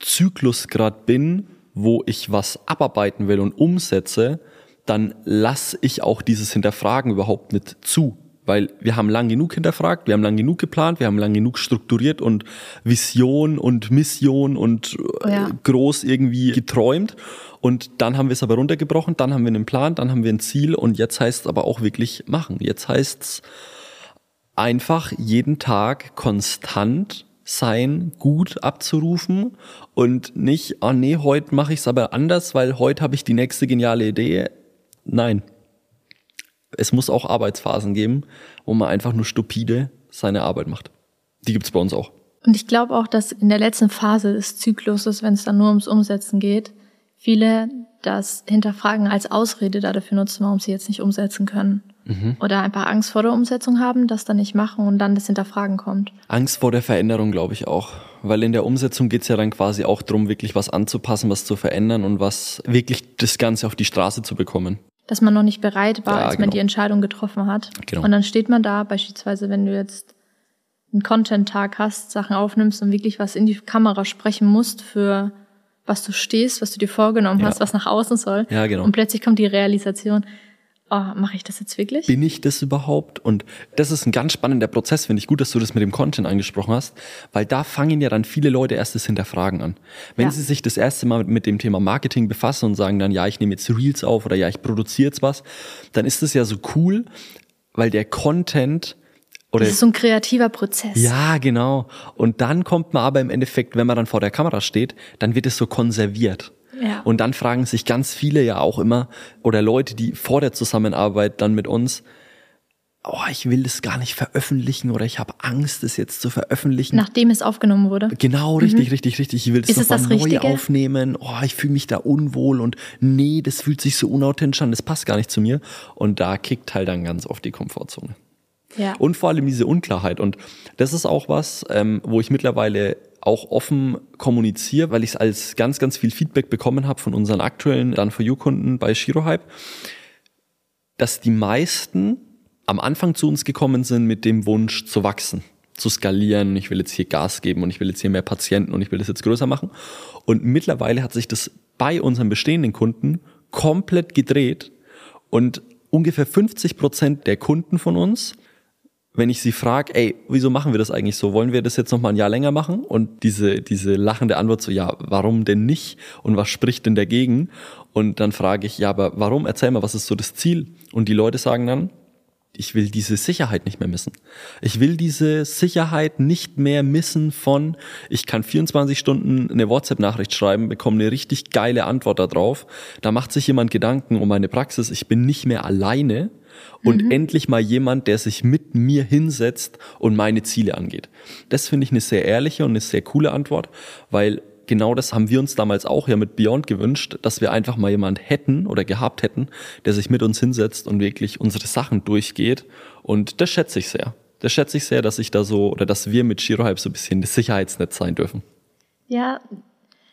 Zyklus 0.00 0.68
gerade 0.68 0.98
bin, 1.06 1.46
wo 1.72 2.02
ich 2.06 2.30
was 2.32 2.58
abarbeiten 2.66 3.28
will 3.28 3.40
und 3.40 3.52
umsetze, 3.52 4.40
dann 4.86 5.14
lasse 5.24 5.78
ich 5.82 6.02
auch 6.02 6.20
dieses 6.20 6.52
Hinterfragen 6.52 7.12
überhaupt 7.12 7.52
nicht 7.52 7.76
zu 7.80 8.18
weil 8.50 8.70
wir 8.80 8.96
haben 8.96 9.08
lang 9.08 9.28
genug 9.28 9.54
hinterfragt, 9.54 10.08
wir 10.08 10.14
haben 10.14 10.24
lang 10.24 10.36
genug 10.36 10.58
geplant, 10.58 10.98
wir 10.98 11.06
haben 11.06 11.18
lang 11.18 11.32
genug 11.32 11.56
strukturiert 11.56 12.20
und 12.20 12.42
Vision 12.82 13.58
und 13.58 13.92
Mission 13.92 14.56
und 14.56 14.96
äh, 15.24 15.30
ja. 15.30 15.50
groß 15.62 16.02
irgendwie 16.02 16.50
geträumt. 16.50 17.14
Und 17.60 17.92
dann 17.98 18.18
haben 18.18 18.28
wir 18.28 18.32
es 18.32 18.42
aber 18.42 18.56
runtergebrochen, 18.56 19.16
dann 19.16 19.32
haben 19.32 19.44
wir 19.44 19.50
einen 19.50 19.66
Plan, 19.66 19.94
dann 19.94 20.10
haben 20.10 20.24
wir 20.24 20.32
ein 20.32 20.40
Ziel 20.40 20.74
und 20.74 20.98
jetzt 20.98 21.20
heißt 21.20 21.42
es 21.42 21.46
aber 21.46 21.64
auch 21.64 21.80
wirklich 21.80 22.24
machen. 22.26 22.56
Jetzt 22.58 22.88
heißt 22.88 23.22
es 23.22 23.42
einfach 24.56 25.12
jeden 25.16 25.60
Tag 25.60 26.16
konstant 26.16 27.26
sein, 27.44 28.10
gut 28.18 28.64
abzurufen 28.64 29.56
und 29.94 30.34
nicht, 30.34 30.78
oh 30.80 30.92
nee, 30.92 31.18
heute 31.18 31.54
mache 31.54 31.72
ich 31.72 31.78
es 31.78 31.86
aber 31.86 32.12
anders, 32.12 32.52
weil 32.56 32.80
heute 32.80 33.04
habe 33.04 33.14
ich 33.14 33.22
die 33.22 33.34
nächste 33.34 33.68
geniale 33.68 34.08
Idee. 34.08 34.46
Nein, 35.04 35.44
es 36.76 36.92
muss 36.92 37.10
auch 37.10 37.24
Arbeitsphasen 37.24 37.94
geben, 37.94 38.22
wo 38.64 38.74
man 38.74 38.88
einfach 38.88 39.12
nur 39.12 39.24
stupide 39.24 39.90
seine 40.10 40.42
Arbeit 40.42 40.66
macht. 40.66 40.90
Die 41.46 41.52
gibt's 41.52 41.70
bei 41.70 41.80
uns 41.80 41.92
auch. 41.92 42.12
Und 42.44 42.56
ich 42.56 42.66
glaube 42.66 42.94
auch, 42.96 43.06
dass 43.06 43.32
in 43.32 43.48
der 43.48 43.58
letzten 43.58 43.90
Phase 43.90 44.32
des 44.32 44.58
Zykluses, 44.58 45.22
wenn 45.22 45.34
es 45.34 45.44
dann 45.44 45.58
nur 45.58 45.68
ums 45.68 45.88
Umsetzen 45.88 46.40
geht, 46.40 46.72
viele 47.16 47.68
das 48.02 48.44
Hinterfragen 48.48 49.08
als 49.08 49.30
Ausrede 49.30 49.80
dafür 49.80 50.16
nutzen, 50.16 50.44
warum 50.44 50.58
sie 50.58 50.70
jetzt 50.70 50.88
nicht 50.88 51.02
umsetzen 51.02 51.44
können. 51.44 51.82
Mhm. 52.06 52.36
Oder 52.40 52.62
einfach 52.62 52.86
Angst 52.86 53.10
vor 53.10 53.22
der 53.22 53.32
Umsetzung 53.32 53.78
haben, 53.78 54.06
das 54.06 54.24
dann 54.24 54.38
nicht 54.38 54.54
machen 54.54 54.86
und 54.86 54.98
dann 54.98 55.14
das 55.14 55.26
Hinterfragen 55.26 55.76
kommt. 55.76 56.12
Angst 56.28 56.58
vor 56.58 56.72
der 56.72 56.80
Veränderung, 56.80 57.30
glaube 57.30 57.52
ich 57.52 57.68
auch. 57.68 57.90
Weil 58.22 58.42
in 58.42 58.52
der 58.52 58.64
Umsetzung 58.64 59.10
geht's 59.10 59.28
ja 59.28 59.36
dann 59.36 59.50
quasi 59.50 59.84
auch 59.84 60.00
darum, 60.00 60.28
wirklich 60.28 60.54
was 60.54 60.70
anzupassen, 60.70 61.28
was 61.28 61.44
zu 61.44 61.56
verändern 61.56 62.04
und 62.04 62.20
was 62.20 62.62
wirklich 62.66 63.16
das 63.16 63.36
Ganze 63.36 63.66
auf 63.66 63.76
die 63.76 63.84
Straße 63.84 64.22
zu 64.22 64.34
bekommen 64.34 64.78
dass 65.10 65.20
man 65.20 65.34
noch 65.34 65.42
nicht 65.42 65.60
bereit 65.60 66.06
war, 66.06 66.20
ja, 66.20 66.24
als 66.26 66.36
genau. 66.36 66.46
man 66.46 66.50
die 66.50 66.58
Entscheidung 66.58 67.00
getroffen 67.00 67.46
hat. 67.46 67.70
Genau. 67.86 68.04
Und 68.04 68.12
dann 68.12 68.22
steht 68.22 68.48
man 68.48 68.62
da, 68.62 68.84
beispielsweise, 68.84 69.48
wenn 69.50 69.66
du 69.66 69.74
jetzt 69.74 70.14
einen 70.92 71.02
Content-Tag 71.02 71.78
hast, 71.78 72.12
Sachen 72.12 72.34
aufnimmst 72.36 72.82
und 72.82 72.92
wirklich 72.92 73.18
was 73.18 73.36
in 73.36 73.46
die 73.46 73.56
Kamera 73.56 74.04
sprechen 74.04 74.46
musst 74.46 74.82
für 74.82 75.32
was 75.86 76.04
du 76.04 76.12
stehst, 76.12 76.62
was 76.62 76.70
du 76.70 76.78
dir 76.78 76.88
vorgenommen 76.88 77.40
Ja. 77.40 77.46
hast, 77.46 77.60
was 77.60 77.72
nach 77.72 77.86
außen 77.86 78.16
soll. 78.16 78.46
Ja, 78.50 78.66
genau. 78.68 78.84
Und 78.84 78.92
plötzlich 78.92 79.22
kommt 79.22 79.38
die 79.40 79.46
Realisation, 79.46 80.24
oh, 80.90 81.14
mache 81.16 81.36
ich 81.36 81.44
das 81.44 81.60
jetzt 81.60 81.78
wirklich? 81.78 82.06
bin 82.06 82.22
ich 82.22 82.40
das 82.40 82.60
überhaupt? 82.62 83.18
Und 83.18 83.44
das 83.76 83.90
ist 83.90 84.06
ein 84.06 84.12
ganz 84.12 84.32
spannender 84.32 84.66
Prozess, 84.66 85.06
finde 85.06 85.20
ich 85.20 85.26
gut, 85.26 85.40
dass 85.40 85.50
du 85.50 85.58
das 85.58 85.74
mit 85.74 85.82
dem 85.82 85.90
Content 85.92 86.26
angesprochen 86.26 86.74
hast, 86.74 86.94
weil 87.32 87.46
da 87.46 87.64
fangen 87.64 88.00
ja 88.00 88.08
dann 88.08 88.24
viele 88.24 88.50
Leute 88.50 88.74
erst 88.74 88.94
das 88.94 89.06
Hinterfragen 89.06 89.62
an. 89.62 89.76
Wenn 90.16 90.26
Ja. 90.26 90.30
sie 90.32 90.42
sich 90.42 90.62
das 90.62 90.76
erste 90.76 91.06
Mal 91.06 91.24
mit 91.24 91.46
dem 91.46 91.58
Thema 91.58 91.80
Marketing 91.80 92.28
befassen 92.28 92.66
und 92.66 92.74
sagen 92.74 92.98
dann, 92.98 93.12
ja, 93.12 93.26
ich 93.26 93.40
nehme 93.40 93.52
jetzt 93.52 93.70
Reels 93.70 94.04
auf 94.04 94.26
oder 94.26 94.36
ja, 94.36 94.48
ich 94.48 94.60
produziere 94.62 95.06
jetzt 95.06 95.22
was, 95.22 95.42
dann 95.92 96.06
ist 96.06 96.22
das 96.22 96.34
ja 96.34 96.44
so 96.44 96.56
cool, 96.74 97.04
weil 97.74 97.90
der 97.90 98.04
Content 98.04 98.96
oder 99.52 99.64
Das 99.64 99.74
ist 99.74 99.80
so 99.80 99.86
ein 99.86 99.92
kreativer 99.92 100.48
Prozess. 100.48 101.00
ja, 101.00 101.38
genau. 101.38 101.88
Und 102.14 102.40
dann 102.40 102.62
kommt 102.62 102.94
man 102.94 103.02
aber 103.02 103.20
im 103.20 103.30
Endeffekt, 103.30 103.74
wenn 103.74 103.86
man 103.86 103.96
dann 103.96 104.06
vor 104.06 104.20
der 104.20 104.30
Kamera 104.30 104.60
steht, 104.60 104.94
dann 105.18 105.34
wird 105.34 105.46
es 105.46 105.56
so 105.56 105.66
konserviert. 105.66 106.52
Ja. 106.80 107.00
Und 107.00 107.20
dann 107.20 107.34
fragen 107.34 107.66
sich 107.66 107.84
ganz 107.84 108.14
viele 108.14 108.42
ja 108.42 108.58
auch 108.58 108.78
immer, 108.78 109.08
oder 109.42 109.62
Leute, 109.62 109.94
die 109.94 110.12
vor 110.12 110.40
der 110.40 110.52
Zusammenarbeit 110.52 111.40
dann 111.40 111.54
mit 111.54 111.66
uns, 111.66 112.02
oh, 113.04 113.20
ich 113.30 113.48
will 113.48 113.62
das 113.62 113.82
gar 113.82 113.98
nicht 113.98 114.14
veröffentlichen 114.14 114.90
oder 114.90 115.04
ich 115.04 115.18
habe 115.18 115.34
Angst, 115.38 115.82
das 115.82 115.96
jetzt 115.96 116.20
zu 116.20 116.30
veröffentlichen. 116.30 116.96
Nachdem 116.96 117.30
es 117.30 117.42
aufgenommen 117.42 117.90
wurde. 117.90 118.08
Genau, 118.18 118.58
richtig, 118.58 118.90
richtig, 118.90 119.18
richtig. 119.18 119.46
Ich 119.46 119.52
will 119.52 119.62
das 119.62 119.76
es 119.76 119.88
nochmal 119.88 120.08
neu 120.08 120.24
Richtige? 120.24 120.42
aufnehmen. 120.42 121.16
Oh, 121.18 121.38
ich 121.42 121.54
fühle 121.54 121.72
mich 121.72 121.86
da 121.86 121.96
unwohl 121.96 122.60
und 122.60 122.76
nee, 123.00 123.40
das 123.42 123.62
fühlt 123.62 123.80
sich 123.80 123.96
so 123.96 124.08
unauthentisch 124.08 124.62
an, 124.62 124.70
das 124.70 124.82
passt 124.82 125.06
gar 125.06 125.16
nicht 125.16 125.30
zu 125.30 125.40
mir. 125.40 125.60
Und 125.94 126.20
da 126.20 126.36
kickt 126.36 126.74
halt 126.74 126.88
dann 126.88 127.04
ganz 127.04 127.26
oft 127.26 127.44
die 127.44 127.50
Komfortzone. 127.50 128.14
Ja. 128.76 128.94
Und 128.98 129.16
vor 129.16 129.30
allem 129.30 129.46
diese 129.46 129.66
Unklarheit. 129.66 130.20
Und 130.20 130.36
das 130.76 130.92
ist 130.92 131.06
auch 131.06 131.28
was, 131.28 131.64
ähm, 131.70 132.00
wo 132.04 132.20
ich 132.20 132.30
mittlerweile 132.30 132.96
auch 133.20 133.50
offen 133.50 133.98
kommuniziere, 134.16 134.90
weil 134.90 135.04
ich 135.04 135.10
es 135.10 135.16
als 135.16 135.56
ganz, 135.56 135.78
ganz 135.78 135.96
viel 135.96 136.10
Feedback 136.10 136.50
bekommen 136.50 136.86
habe 136.86 137.00
von 137.00 137.14
unseren 137.14 137.40
aktuellen 137.40 137.92
Done 137.92 138.10
for 138.10 138.24
You 138.24 138.36
Kunden 138.36 138.78
bei 138.78 138.94
Shirohype, 138.94 139.44
dass 140.96 141.20
die 141.20 141.30
meisten 141.30 142.18
am 142.66 142.80
Anfang 142.80 143.14
zu 143.14 143.28
uns 143.28 143.44
gekommen 143.44 143.84
sind 143.84 144.06
mit 144.06 144.24
dem 144.24 144.46
Wunsch 144.46 144.86
zu 144.86 145.02
wachsen, 145.02 145.42
zu 145.74 145.88
skalieren. 145.88 146.56
Ich 146.56 146.70
will 146.70 146.78
jetzt 146.78 146.92
hier 146.92 147.04
Gas 147.04 147.42
geben 147.42 147.62
und 147.62 147.70
ich 147.70 147.80
will 147.80 147.88
jetzt 147.88 148.00
hier 148.00 148.10
mehr 148.10 148.22
Patienten 148.22 148.72
und 148.72 148.80
ich 148.80 148.92
will 148.92 148.98
das 148.98 149.08
jetzt 149.08 149.22
größer 149.22 149.46
machen. 149.46 149.70
Und 150.24 150.44
mittlerweile 150.44 151.02
hat 151.02 151.12
sich 151.12 151.28
das 151.28 151.50
bei 151.78 152.00
unseren 152.00 152.28
bestehenden 152.28 152.72
Kunden 152.72 153.20
komplett 153.50 154.14
gedreht 154.14 154.70
und 155.30 155.62
ungefähr 155.90 156.26
50 156.26 156.76
Prozent 156.76 157.26
der 157.26 157.36
Kunden 157.36 157.78
von 157.78 157.96
uns 157.96 158.34
wenn 159.12 159.28
ich 159.28 159.42
sie 159.42 159.52
frage, 159.52 159.94
ey, 159.94 160.14
wieso 160.28 160.50
machen 160.50 160.72
wir 160.72 160.78
das 160.78 160.90
eigentlich 160.90 161.16
so? 161.16 161.32
Wollen 161.32 161.52
wir 161.52 161.62
das 161.62 161.76
jetzt 161.76 161.90
noch 161.90 162.00
mal 162.00 162.10
ein 162.10 162.16
Jahr 162.16 162.28
länger 162.28 162.52
machen? 162.52 162.84
Und 162.84 163.24
diese, 163.24 163.60
diese 163.60 163.94
lachende 163.94 164.36
Antwort 164.36 164.62
so, 164.62 164.70
ja, 164.70 164.96
warum 165.00 165.44
denn 165.44 165.66
nicht? 165.66 165.98
Und 166.22 166.36
was 166.36 166.48
spricht 166.48 166.86
denn 166.86 166.94
dagegen? 166.94 167.50
Und 167.92 168.20
dann 168.20 168.30
frage 168.30 168.66
ich, 168.66 168.78
ja, 168.78 168.90
aber 168.90 169.18
warum? 169.18 169.46
Erzähl 169.46 169.70
mal, 169.72 169.82
was 169.82 169.96
ist 169.96 170.06
so 170.06 170.14
das 170.14 170.34
Ziel? 170.34 170.68
Und 170.92 171.08
die 171.08 171.14
Leute 171.14 171.38
sagen 171.38 171.66
dann, 171.66 171.90
ich 172.52 172.74
will 172.74 172.90
diese 172.90 173.16
Sicherheit 173.16 173.64
nicht 173.64 173.80
mehr 173.80 173.88
missen. 173.88 174.12
Ich 174.60 174.80
will 174.80 174.96
diese 174.96 175.44
Sicherheit 175.44 176.20
nicht 176.20 176.58
mehr 176.58 176.82
missen 176.82 177.32
von, 177.32 177.76
ich 178.10 178.26
kann 178.26 178.42
24 178.42 178.98
Stunden 178.98 179.50
eine 179.50 179.68
WhatsApp-Nachricht 179.68 180.34
schreiben, 180.34 180.68
bekomme 180.68 181.02
eine 181.02 181.10
richtig 181.10 181.50
geile 181.50 181.84
Antwort 181.84 182.18
darauf. 182.18 182.66
Da 183.00 183.12
macht 183.12 183.32
sich 183.32 183.46
jemand 183.46 183.70
Gedanken 183.70 184.20
um 184.20 184.28
meine 184.28 184.48
Praxis. 184.48 184.90
Ich 184.90 185.08
bin 185.08 185.24
nicht 185.26 185.46
mehr 185.46 185.64
alleine 185.64 186.30
und 186.84 187.10
endlich 187.10 187.48
mal 187.48 187.60
jemand, 187.60 188.06
der 188.06 188.18
sich 188.18 188.44
mit 188.44 188.74
mir 188.74 189.04
hinsetzt 189.04 189.78
und 189.98 190.16
meine 190.16 190.42
Ziele 190.42 190.76
angeht. 190.76 191.08
Das 191.48 191.68
finde 191.68 191.84
ich 191.84 191.90
eine 191.90 192.00
sehr 192.00 192.24
ehrliche 192.24 192.64
und 192.64 192.70
eine 192.70 192.80
sehr 192.80 193.02
coole 193.02 193.32
Antwort, 193.32 193.68
weil 194.10 194.42
genau 194.66 194.94
das 194.94 195.12
haben 195.12 195.28
wir 195.28 195.40
uns 195.40 195.56
damals 195.56 195.84
auch 195.84 196.08
ja 196.08 196.16
mit 196.16 196.36
Beyond 196.36 196.66
gewünscht, 196.66 197.18
dass 197.22 197.40
wir 197.40 197.50
einfach 197.52 197.76
mal 197.76 197.90
jemand 197.90 198.20
hätten 198.30 198.66
oder 198.66 198.84
gehabt 198.84 199.22
hätten, 199.22 199.48
der 199.84 199.92
sich 199.92 200.10
mit 200.10 200.22
uns 200.22 200.38
hinsetzt 200.38 200.86
und 200.86 201.00
wirklich 201.00 201.40
unsere 201.40 201.66
Sachen 201.66 202.04
durchgeht. 202.04 202.64
Und 203.02 203.40
das 203.40 203.50
schätze 203.50 203.80
ich 203.80 203.88
sehr. 203.88 204.14
Das 204.38 204.52
schätze 204.52 204.76
ich 204.76 204.84
sehr, 204.84 205.02
dass 205.02 205.18
ich 205.18 205.30
da 205.30 205.44
so 205.44 205.70
oder 205.70 205.86
dass 205.86 206.10
wir 206.10 206.24
mit 206.24 206.40
Shirohype 206.40 206.80
so 206.80 206.88
ein 206.88 206.92
bisschen 206.92 207.20
das 207.20 207.34
Sicherheitsnetz 207.34 207.96
sein 207.96 208.14
dürfen. 208.14 208.42
Ja, 209.08 209.40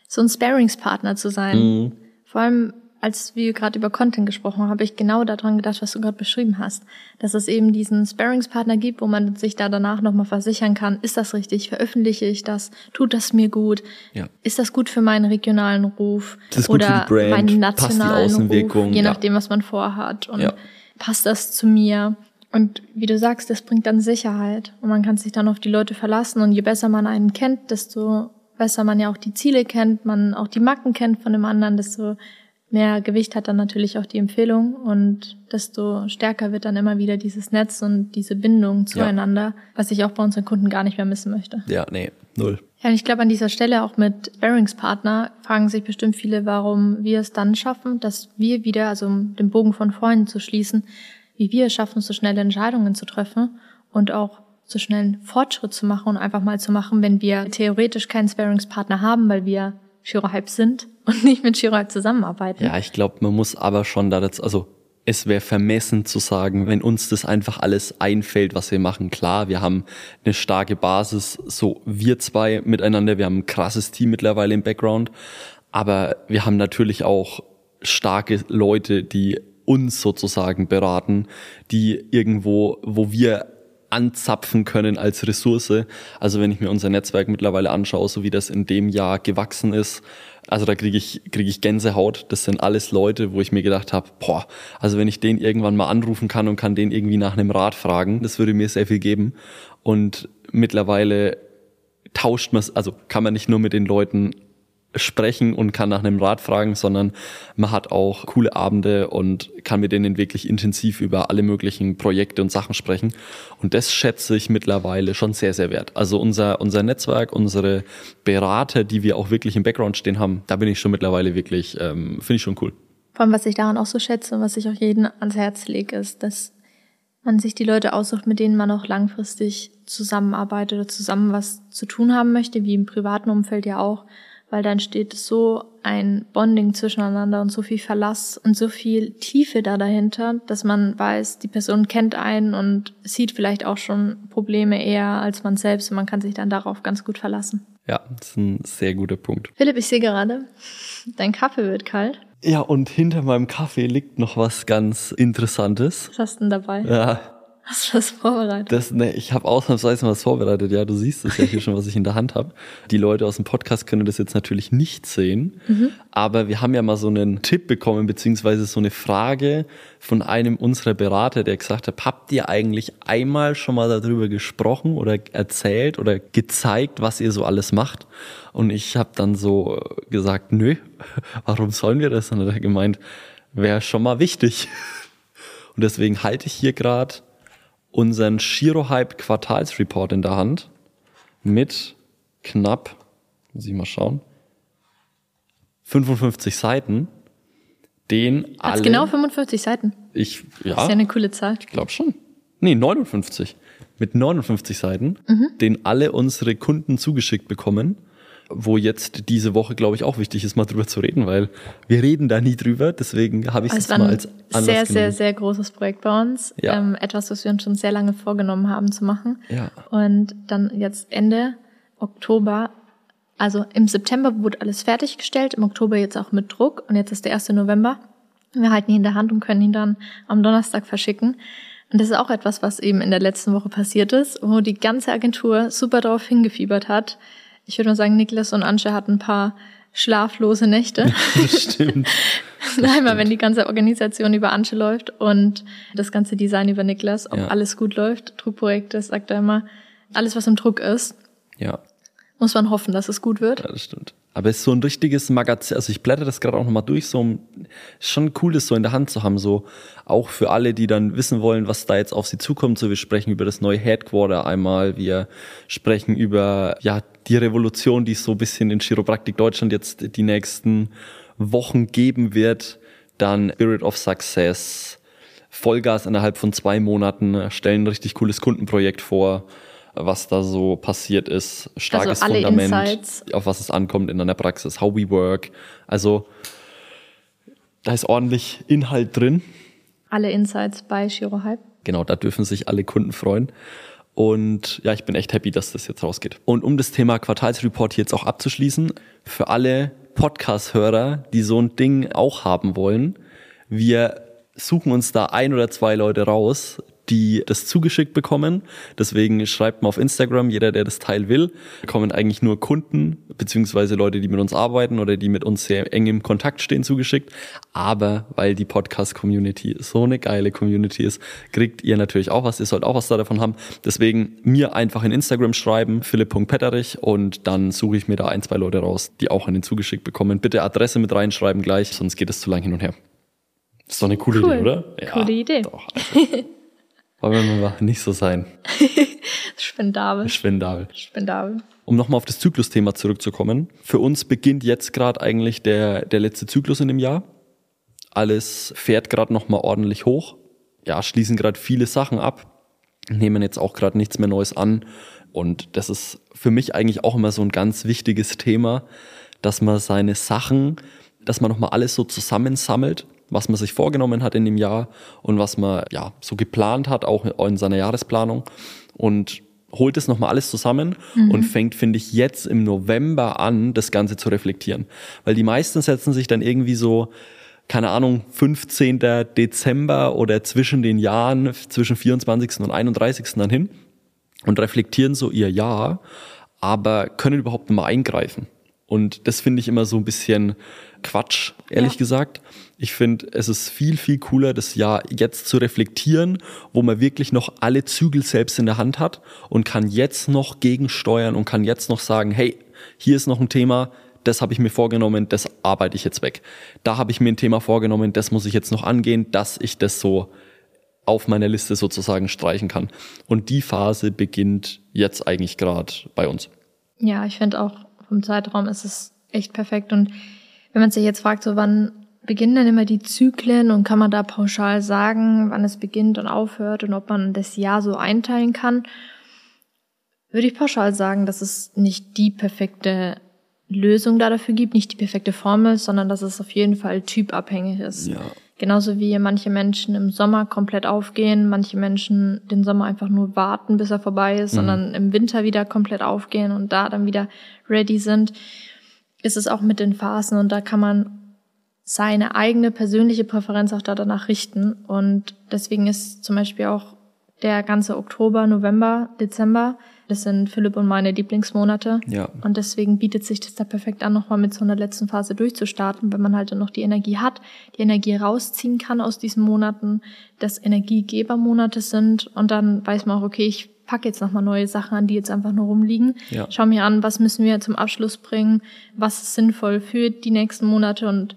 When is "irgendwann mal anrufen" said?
95.38-96.28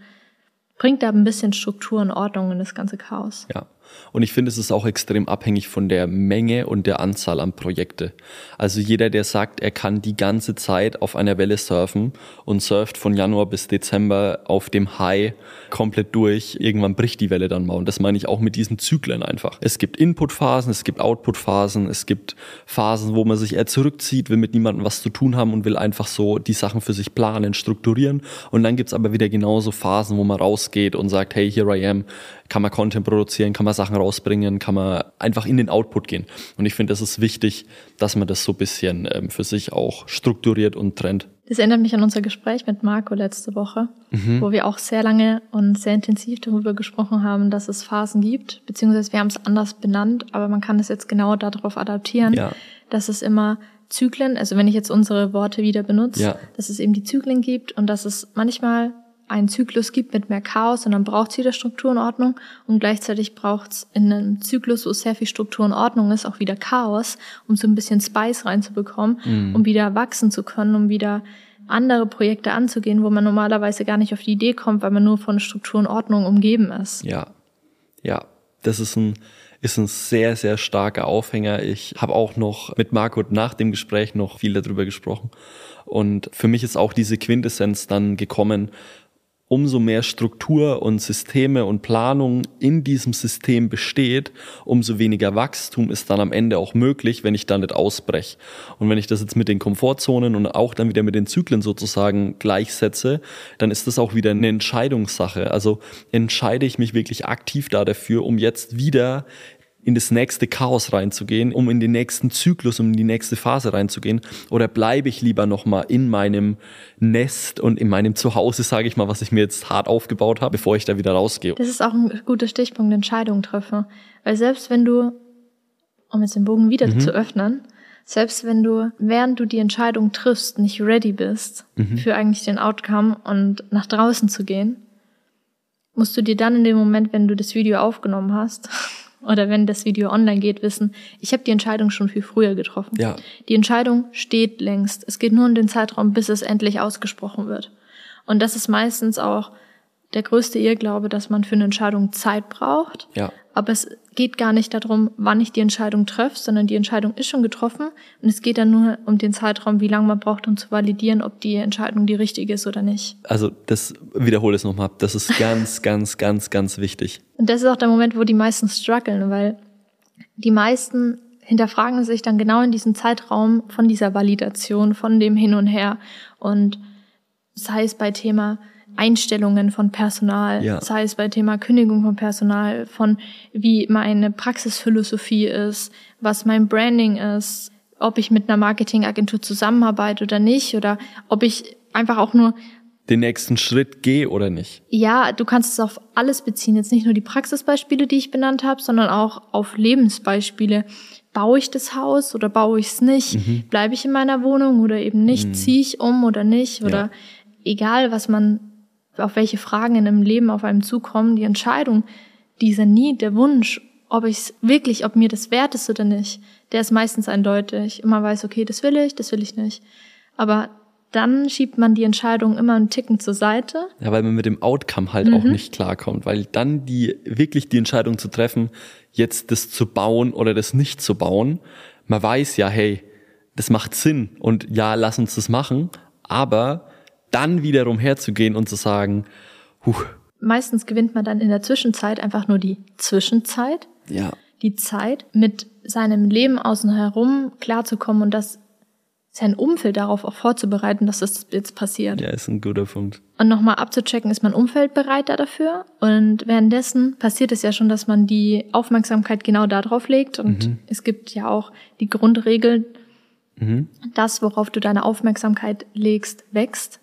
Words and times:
bringt 0.77 1.03
da 1.03 1.09
ein 1.09 1.23
bisschen 1.23 1.53
Struktur 1.53 2.01
und 2.01 2.11
Ordnung 2.11 2.51
in 2.51 2.59
das 2.59 2.73
ganze 2.75 2.97
Chaos. 2.97 3.47
Ja. 3.53 3.65
Und 4.11 4.23
ich 4.23 4.33
finde, 4.33 4.49
es 4.49 4.57
ist 4.57 4.71
auch 4.71 4.85
extrem 4.85 5.27
abhängig 5.27 5.67
von 5.67 5.89
der 5.89 6.07
Menge 6.07 6.67
und 6.67 6.87
der 6.87 6.99
Anzahl 6.99 7.39
an 7.39 7.53
Projekte. 7.53 8.13
Also 8.57 8.79
jeder, 8.79 9.09
der 9.09 9.23
sagt, 9.23 9.61
er 9.61 9.71
kann 9.71 10.01
die 10.01 10.17
ganze 10.17 10.55
Zeit 10.55 11.01
auf 11.01 11.15
einer 11.15 11.37
Welle 11.37 11.57
surfen 11.57 12.13
und 12.45 12.61
surft 12.61 12.97
von 12.97 13.15
Januar 13.15 13.45
bis 13.45 13.67
Dezember 13.67 14.41
auf 14.45 14.69
dem 14.69 14.99
High 14.99 15.33
komplett 15.69 16.13
durch, 16.13 16.57
irgendwann 16.59 16.95
bricht 16.95 17.21
die 17.21 17.29
Welle 17.29 17.47
dann 17.47 17.65
mal. 17.65 17.75
Und 17.75 17.87
das 17.87 17.99
meine 17.99 18.17
ich 18.17 18.27
auch 18.27 18.39
mit 18.39 18.55
diesen 18.55 18.77
Zyklen 18.77 19.23
einfach. 19.23 19.57
Es 19.61 19.77
gibt 19.77 19.97
Inputphasen, 19.97 20.71
es 20.71 20.83
gibt 20.83 20.99
Outputphasen, 20.99 21.87
es 21.87 22.05
gibt 22.05 22.35
Phasen, 22.65 23.15
wo 23.15 23.25
man 23.25 23.37
sich 23.37 23.55
eher 23.55 23.65
zurückzieht, 23.65 24.29
will 24.29 24.37
mit 24.37 24.53
niemandem 24.53 24.85
was 24.85 25.01
zu 25.01 25.09
tun 25.09 25.35
haben 25.35 25.53
und 25.53 25.65
will 25.65 25.77
einfach 25.77 26.07
so 26.07 26.37
die 26.37 26.53
Sachen 26.53 26.81
für 26.81 26.93
sich 26.93 27.15
planen, 27.15 27.53
strukturieren. 27.53 28.21
Und 28.51 28.63
dann 28.63 28.75
gibt's 28.75 28.93
aber 28.93 29.13
wieder 29.13 29.29
genauso 29.29 29.71
Phasen, 29.71 30.17
wo 30.17 30.23
man 30.23 30.37
rausgeht 30.37 30.95
und 30.95 31.09
sagt, 31.09 31.35
hey, 31.35 31.51
here 31.51 31.75
I 31.75 31.85
am, 31.87 32.05
kann 32.51 32.61
man 32.61 32.69
Content 32.69 33.05
produzieren, 33.05 33.53
kann 33.53 33.63
man 33.63 33.73
Sachen 33.73 33.95
rausbringen, 33.95 34.59
kann 34.59 34.75
man 34.75 35.05
einfach 35.19 35.45
in 35.45 35.55
den 35.55 35.69
Output 35.69 36.09
gehen. 36.09 36.25
Und 36.57 36.65
ich 36.65 36.73
finde, 36.73 36.91
das 36.91 36.99
ist 36.99 37.21
wichtig, 37.21 37.65
dass 37.97 38.17
man 38.17 38.27
das 38.27 38.43
so 38.43 38.51
ein 38.51 38.57
bisschen 38.57 39.07
ähm, 39.09 39.29
für 39.29 39.45
sich 39.45 39.71
auch 39.71 40.05
strukturiert 40.09 40.75
und 40.75 40.97
trennt. 40.97 41.29
Das 41.47 41.59
erinnert 41.59 41.79
mich 41.79 41.93
an 41.95 42.03
unser 42.03 42.21
Gespräch 42.21 42.67
mit 42.67 42.83
Marco 42.83 43.15
letzte 43.15 43.55
Woche, 43.55 43.87
wo 44.39 44.51
wir 44.51 44.65
auch 44.65 44.77
sehr 44.77 45.01
lange 45.03 45.41
und 45.51 45.77
sehr 45.79 45.93
intensiv 45.93 46.39
darüber 46.41 46.73
gesprochen 46.73 47.23
haben, 47.23 47.49
dass 47.51 47.69
es 47.69 47.83
Phasen 47.83 48.19
gibt, 48.21 48.61
beziehungsweise 48.65 49.11
wir 49.13 49.19
haben 49.19 49.27
es 49.27 49.45
anders 49.45 49.73
benannt, 49.75 50.25
aber 50.33 50.47
man 50.49 50.59
kann 50.61 50.77
es 50.79 50.87
jetzt 50.89 51.07
genau 51.09 51.35
darauf 51.37 51.77
adaptieren, 51.77 52.33
Ja. 52.33 52.51
dass 52.89 53.07
es 53.09 53.21
immer 53.21 53.59
Zyklen, 53.89 54.37
also 54.37 54.55
wenn 54.55 54.67
ich 54.67 54.73
jetzt 54.73 54.89
unsere 54.91 55.33
Worte 55.33 55.61
wieder 55.61 55.83
benutze, 55.83 56.21
Ja. 56.23 56.35
dass 56.57 56.69
es 56.69 56.79
eben 56.79 56.93
die 56.93 57.03
Zyklen 57.03 57.41
gibt 57.41 57.73
und 57.73 57.87
dass 57.87 58.05
es 58.05 58.29
manchmal 58.35 58.93
einen 59.31 59.47
Zyklus 59.47 59.91
gibt 59.91 60.13
mit 60.13 60.29
mehr 60.29 60.41
Chaos 60.41 60.85
und 60.85 60.91
dann 60.91 61.03
braucht 61.03 61.31
es 61.31 61.37
wieder 61.37 61.53
Struktur 61.53 61.91
und 61.91 61.97
Ordnung 61.97 62.39
und 62.67 62.79
gleichzeitig 62.79 63.33
braucht 63.33 63.71
es 63.71 63.87
in 63.93 64.11
einem 64.11 64.41
Zyklus, 64.41 64.85
wo 64.85 64.93
sehr 64.93 65.15
viel 65.15 65.27
Struktur 65.27 65.65
und 65.65 65.73
Ordnung 65.73 66.11
ist, 66.11 66.25
auch 66.25 66.39
wieder 66.39 66.55
Chaos, 66.55 67.17
um 67.47 67.55
so 67.55 67.67
ein 67.67 67.75
bisschen 67.75 68.01
Spice 68.01 68.45
reinzubekommen, 68.45 69.53
um 69.55 69.65
wieder 69.65 69.95
wachsen 69.95 70.31
zu 70.31 70.43
können, 70.43 70.75
um 70.75 70.89
wieder 70.89 71.23
andere 71.67 72.05
Projekte 72.05 72.51
anzugehen, 72.51 73.03
wo 73.03 73.09
man 73.09 73.23
normalerweise 73.23 73.85
gar 73.85 73.97
nicht 73.97 74.13
auf 74.13 74.21
die 74.21 74.33
Idee 74.33 74.53
kommt, 74.53 74.81
weil 74.81 74.91
man 74.91 75.03
nur 75.03 75.17
von 75.17 75.39
Struktur 75.39 75.79
und 75.79 75.87
Ordnung 75.87 76.25
umgeben 76.25 76.71
ist. 76.71 77.03
Ja, 77.03 77.27
ja, 78.03 78.25
das 78.61 78.79
ist 78.79 78.95
ein 78.95 79.13
ist 79.63 79.77
ein 79.77 79.85
sehr 79.85 80.35
sehr 80.35 80.57
starker 80.57 81.05
Aufhänger. 81.05 81.61
Ich 81.61 81.93
habe 81.97 82.13
auch 82.13 82.35
noch 82.35 82.75
mit 82.77 82.93
Marco 82.93 83.23
nach 83.29 83.53
dem 83.53 83.69
Gespräch 83.69 84.15
noch 84.15 84.39
viel 84.39 84.53
darüber 84.53 84.85
gesprochen 84.85 85.29
und 85.85 86.29
für 86.33 86.47
mich 86.47 86.63
ist 86.63 86.77
auch 86.77 86.93
diese 86.93 87.17
Quintessenz 87.17 87.87
dann 87.87 88.17
gekommen. 88.17 88.71
Umso 89.51 89.79
mehr 89.79 90.01
Struktur 90.01 90.81
und 90.81 91.01
Systeme 91.01 91.65
und 91.65 91.81
Planung 91.81 92.43
in 92.59 92.85
diesem 92.85 93.11
System 93.11 93.67
besteht, 93.67 94.31
umso 94.63 94.97
weniger 94.97 95.35
Wachstum 95.35 95.91
ist 95.91 96.09
dann 96.09 96.21
am 96.21 96.31
Ende 96.31 96.57
auch 96.57 96.73
möglich, 96.73 97.25
wenn 97.25 97.35
ich 97.35 97.47
da 97.47 97.57
nicht 97.57 97.73
ausbreche. 97.73 98.37
Und 98.79 98.89
wenn 98.89 98.97
ich 98.97 99.07
das 99.07 99.19
jetzt 99.19 99.35
mit 99.35 99.49
den 99.49 99.59
Komfortzonen 99.59 100.37
und 100.37 100.47
auch 100.47 100.73
dann 100.73 100.87
wieder 100.87 101.03
mit 101.03 101.15
den 101.15 101.25
Zyklen 101.25 101.61
sozusagen 101.61 102.39
gleichsetze, 102.39 103.19
dann 103.57 103.71
ist 103.71 103.87
das 103.87 103.99
auch 103.99 104.15
wieder 104.15 104.31
eine 104.31 104.47
Entscheidungssache. 104.47 105.51
Also 105.51 105.79
entscheide 106.13 106.65
ich 106.65 106.79
mich 106.79 106.93
wirklich 106.93 107.25
aktiv 107.25 107.67
da 107.67 107.83
dafür, 107.83 108.23
um 108.23 108.37
jetzt 108.37 108.77
wieder 108.77 109.25
in 109.83 109.95
das 109.95 110.11
nächste 110.11 110.47
Chaos 110.47 110.93
reinzugehen, 110.93 111.53
um 111.53 111.69
in 111.69 111.79
den 111.79 111.91
nächsten 111.91 112.29
Zyklus, 112.29 112.79
um 112.79 112.87
in 112.87 112.93
die 112.93 113.03
nächste 113.03 113.35
Phase 113.35 113.73
reinzugehen? 113.73 114.21
Oder 114.49 114.67
bleibe 114.67 115.09
ich 115.09 115.21
lieber 115.21 115.45
nochmal 115.47 115.85
in 115.87 116.09
meinem 116.09 116.57
Nest 116.99 117.59
und 117.59 117.79
in 117.79 117.89
meinem 117.89 118.15
Zuhause, 118.15 118.63
sage 118.63 118.87
ich 118.87 118.95
mal, 118.97 119.07
was 119.07 119.21
ich 119.21 119.31
mir 119.31 119.39
jetzt 119.41 119.69
hart 119.69 119.87
aufgebaut 119.87 120.41
habe, 120.41 120.51
bevor 120.51 120.75
ich 120.75 120.85
da 120.85 120.97
wieder 120.97 121.13
rausgehe? 121.13 121.55
Das 121.55 121.67
ist 121.67 121.81
auch 121.81 121.93
ein 121.93 122.21
guter 122.25 122.47
Stichpunkt, 122.47 122.93
Entscheidungen 122.93 123.41
treffe. 123.41 123.87
Weil 124.23 124.35
selbst 124.35 124.69
wenn 124.69 124.85
du, 124.85 125.13
um 126.09 126.21
jetzt 126.21 126.35
den 126.35 126.45
Bogen 126.45 126.69
wieder 126.69 126.87
Mhm. 126.87 126.99
zu 126.99 127.11
öffnen, 127.11 127.61
selbst 128.05 128.43
wenn 128.43 128.61
du, 128.63 128.91
während 128.99 129.39
du 129.39 129.45
die 129.45 129.59
Entscheidung 129.59 130.11
triffst, 130.11 130.59
nicht 130.59 130.81
ready 130.81 131.11
bist 131.11 131.65
Mhm. 131.75 131.97
für 131.97 132.13
eigentlich 132.15 132.43
den 132.43 132.59
Outcome 132.59 133.17
und 133.23 133.63
nach 133.71 133.85
draußen 133.87 134.27
zu 134.29 134.43
gehen, 134.43 134.75
musst 135.95 136.15
du 136.15 136.21
dir 136.21 136.35
dann 136.35 136.55
in 136.57 136.63
dem 136.63 136.77
Moment, 136.77 137.13
wenn 137.13 137.27
du 137.27 137.35
das 137.35 137.55
Video 137.55 137.79
aufgenommen 137.79 138.33
hast, 138.33 138.69
oder 139.21 139.49
wenn 139.49 139.67
das 139.67 139.85
Video 139.85 140.09
online 140.09 140.39
geht, 140.39 140.61
wissen, 140.63 140.93
ich 141.19 141.33
habe 141.33 141.43
die 141.43 141.51
Entscheidung 141.51 141.89
schon 141.89 142.09
viel 142.09 142.21
früher 142.21 142.55
getroffen. 142.55 142.95
Ja. 142.99 143.15
Die 143.49 143.55
Entscheidung 143.55 144.05
steht 144.11 144.61
längst. 144.61 145.03
Es 145.07 145.19
geht 145.19 145.33
nur 145.33 145.45
um 145.45 145.55
den 145.55 145.67
Zeitraum, 145.67 146.13
bis 146.13 146.29
es 146.29 146.41
endlich 146.41 146.79
ausgesprochen 146.79 147.47
wird. 147.47 147.71
Und 148.25 148.39
das 148.39 148.55
ist 148.55 148.67
meistens 148.67 149.19
auch 149.19 149.51
der 150.13 150.23
größte 150.23 150.59
Irrglaube, 150.59 151.09
dass 151.09 151.29
man 151.29 151.43
für 151.43 151.55
eine 151.55 151.65
Entscheidung 151.65 152.11
Zeit 152.11 152.49
braucht. 152.49 153.07
Ja. 153.13 153.31
Aber 153.53 153.71
es 153.71 153.87
geht 154.15 154.37
gar 154.37 154.51
nicht 154.51 154.73
darum, 154.73 155.11
wann 155.17 155.39
ich 155.39 155.51
die 155.51 155.61
Entscheidung 155.61 156.05
treffe, 156.05 156.37
sondern 156.37 156.67
die 156.67 156.75
Entscheidung 156.75 157.13
ist 157.15 157.27
schon 157.27 157.43
getroffen. 157.43 157.89
Und 158.21 158.29
es 158.29 158.41
geht 158.41 158.57
dann 158.57 158.69
nur 158.69 158.97
um 159.05 159.17
den 159.17 159.31
Zeitraum, 159.31 159.79
wie 159.79 159.87
lange 159.87 160.07
man 160.07 160.19
braucht, 160.19 160.47
um 160.47 160.57
zu 160.57 160.69
validieren, 160.69 161.21
ob 161.21 161.39
die 161.39 161.55
Entscheidung 161.55 162.05
die 162.05 162.15
richtige 162.15 162.53
ist 162.53 162.67
oder 162.67 162.81
nicht. 162.81 163.17
Also 163.23 163.51
das 163.67 163.93
wiederhole 164.13 164.55
es 164.55 164.63
nochmal. 164.63 164.89
Das 164.97 165.15
ist 165.15 165.37
ganz, 165.39 165.81
ganz, 165.81 166.17
ganz, 166.17 166.49
ganz 166.49 166.77
wichtig. 166.77 167.21
Und 167.37 167.49
das 167.49 167.61
ist 167.61 167.67
auch 167.67 167.77
der 167.77 167.87
Moment, 167.87 168.17
wo 168.17 168.23
die 168.23 168.33
meisten 168.33 168.67
strugglen, 168.67 169.29
weil 169.29 169.57
die 170.35 170.51
meisten 170.51 171.19
hinterfragen 171.39 172.03
sich 172.03 172.21
dann 172.21 172.37
genau 172.37 172.61
in 172.61 172.71
diesem 172.71 172.95
Zeitraum 172.95 173.63
von 173.69 173.87
dieser 173.87 174.13
Validation, 174.13 174.93
von 174.93 175.19
dem 175.19 175.35
Hin 175.35 175.53
und 175.53 175.67
Her. 175.67 175.97
Und 176.37 176.79
sei 177.55 177.83
es 177.83 177.95
bei 177.95 178.11
Thema 178.11 178.59
Einstellungen 178.95 179.71
von 179.71 179.91
Personal, 179.91 180.63
Ja. 180.63 180.81
sei 180.81 181.03
es 181.03 181.15
bei 181.15 181.27
Thema 181.27 181.57
Kündigung 181.57 182.03
von 182.03 182.15
Personal, 182.15 182.85
von 182.85 183.17
wie 183.53 183.87
meine 183.89 184.31
Praxisphilosophie 184.31 185.45
ist, 185.47 185.91
was 186.19 186.45
mein 186.45 186.67
Branding 186.67 187.17
ist, 187.17 187.71
ob 187.99 188.17
ich 188.17 188.31
mit 188.31 188.49
einer 188.49 188.57
Marketingagentur 188.57 189.41
zusammenarbeite 189.41 190.23
oder 190.23 190.39
nicht, 190.39 190.75
oder 190.75 190.97
ob 191.29 191.43
ich 191.43 191.75
einfach 191.93 192.17
auch 192.17 192.33
nur 192.33 192.53
Den 193.09 193.19
nächsten 193.21 193.57
Schritt 193.57 194.03
gehe 194.03 194.29
oder 194.29 194.49
nicht. 194.49 194.83
ja, 194.89 195.31
du 195.31 195.45
kannst 195.45 195.73
es 195.73 195.79
auf 195.79 195.99
alles 196.15 196.41
beziehen. 196.43 196.75
Jetzt 196.75 196.91
nicht 196.91 197.05
nur 197.05 197.13
die 197.13 197.21
Praxisbeispiele, 197.21 198.07
die 198.07 198.17
ich 198.17 198.31
benannt 198.31 198.63
habe, 198.63 198.81
sondern 198.81 199.09
auch 199.09 199.41
auf 199.51 199.77
Lebensbeispiele. 199.77 200.85
Baue 201.33 201.59
ich 201.59 201.71
das 201.71 201.95
Haus 201.95 202.35
oder 202.35 202.49
baue 202.49 202.79
ich 202.79 202.87
es 202.87 203.01
nicht? 203.01 203.69
Bleibe 203.69 203.93
ich 203.93 204.03
in 204.05 204.11
meiner 204.11 204.43
Wohnung 204.43 204.81
oder 204.81 204.97
eben 204.97 205.23
nicht? 205.25 205.55
Ziehe 205.55 205.79
ich 205.81 205.99
um 205.99 206.23
oder 206.23 206.43
nicht? 206.43 206.83
Oder 206.83 207.09
egal, 207.63 208.11
was 208.11 208.27
man, 208.29 208.59
auf 209.17 209.35
welche 209.35 209.57
Fragen 209.57 209.95
in 209.95 210.07
einem 210.07 210.21
Leben 210.21 210.49
auf 210.49 210.63
einem 210.63 210.83
zukommen, 210.83 211.35
die 211.35 211.43
Entscheidung, 211.43 212.03
dieser 212.61 212.85
Need, 212.85 213.21
der 213.21 213.35
Wunsch, 213.35 213.81
ob 214.09 214.25
ich 214.25 214.53
wirklich, 214.61 215.05
ob 215.05 215.15
mir 215.15 215.29
das 215.29 215.51
wert 215.51 215.75
ist 215.75 215.89
oder 215.89 216.03
nicht, 216.03 216.41
der 216.71 216.81
ist 216.81 216.91
meistens 216.91 217.29
eindeutig. 217.29 218.03
Man 218.03 218.23
weiß, 218.23 218.45
okay, 218.45 218.65
das 218.65 218.83
will 218.83 218.97
ich, 218.97 219.15
das 219.15 219.31
will 219.31 219.41
ich 219.41 219.55
nicht. 219.55 219.83
Aber 220.37 220.69
dann 221.11 221.49
schiebt 221.49 221.77
man 221.77 221.93
die 221.93 222.03
Entscheidung 222.03 222.57
immer 222.57 222.75
einen 222.75 222.89
Ticken 222.89 223.19
zur 223.19 223.33
Seite 223.33 223.87
Ja, 223.99 224.11
weil 224.11 224.23
man 224.23 224.33
mit 224.33 224.45
dem 224.45 224.61
Outcome 224.61 225.11
halt 225.11 225.31
auch 225.33 225.43
nicht 225.43 225.73
klarkommt, 225.73 226.25
weil 226.25 226.45
dann 226.45 226.85
die 226.85 227.17
wirklich 227.25 227.67
die 227.67 227.77
Entscheidung 227.77 228.17
zu 228.17 228.29
treffen, 228.29 228.69
jetzt 229.11 229.51
das 229.51 229.69
zu 229.69 229.85
bauen 229.85 230.33
oder 230.33 230.53
das 230.53 230.73
nicht 230.73 231.01
zu 231.01 231.15
bauen, 231.15 231.59
man 232.07 232.23
weiß 232.23 232.57
ja, 232.57 232.69
hey, 232.69 233.03
das 233.55 233.69
macht 233.69 233.93
Sinn 233.93 234.29
und 234.39 234.67
ja, 234.69 234.95
lass 234.95 235.19
uns 235.19 235.35
das 235.35 235.49
machen, 235.49 235.89
aber 236.23 236.87
dann 237.31 237.63
wiederum 237.63 237.99
herzugehen 237.99 238.55
und 238.55 238.69
zu 238.69 238.75
sagen, 238.75 239.25
huh, 239.85 239.95
meistens 240.39 240.85
gewinnt 240.85 241.15
man 241.15 241.25
dann 241.25 241.39
in 241.39 241.49
der 241.49 241.61
Zwischenzeit 241.61 242.19
einfach 242.19 242.47
nur 242.47 242.59
die 242.59 242.77
Zwischenzeit, 242.97 243.87
ja, 244.07 244.31
die 244.61 244.75
Zeit, 244.75 245.25
mit 245.33 245.67
seinem 245.83 246.29
Leben 246.29 246.59
außen 246.59 246.93
herum 246.93 247.53
klarzukommen 247.59 248.21
und 248.21 248.33
das 248.33 248.59
sein 249.33 249.55
Umfeld 249.55 249.95
darauf 249.95 250.25
auch 250.25 250.33
vorzubereiten, 250.33 251.05
dass 251.05 251.19
das 251.19 251.47
jetzt 251.51 251.73
passiert. 251.73 252.19
ja, 252.19 252.29
ist 252.29 252.49
ein 252.49 252.59
guter 252.59 252.83
Punkt. 252.85 253.21
Und 253.37 253.47
nochmal 253.47 253.75
abzuchecken, 253.75 254.29
ist 254.29 254.43
mein 254.43 254.53
Umfeld 254.53 254.93
bereit 254.93 255.29
da 255.29 255.37
dafür? 255.37 255.85
Und 256.01 256.47
währenddessen 256.47 257.15
passiert 257.17 257.53
es 257.53 257.61
ja 257.61 257.71
schon, 257.71 257.87
dass 257.87 258.07
man 258.07 258.27
die 258.27 258.65
Aufmerksamkeit 258.73 259.45
genau 259.45 259.67
darauf 259.67 260.09
legt. 260.09 260.37
Und 260.37 260.77
es 260.87 261.03
gibt 261.05 261.33
ja 261.33 261.47
auch 261.47 261.71
die 262.01 262.09
Grundregel, 262.09 262.85
das, 264.15 264.41
worauf 264.41 264.69
du 264.69 264.79
deine 264.79 265.05
Aufmerksamkeit 265.05 265.85
legst, 265.93 266.43
wächst. 266.51 266.99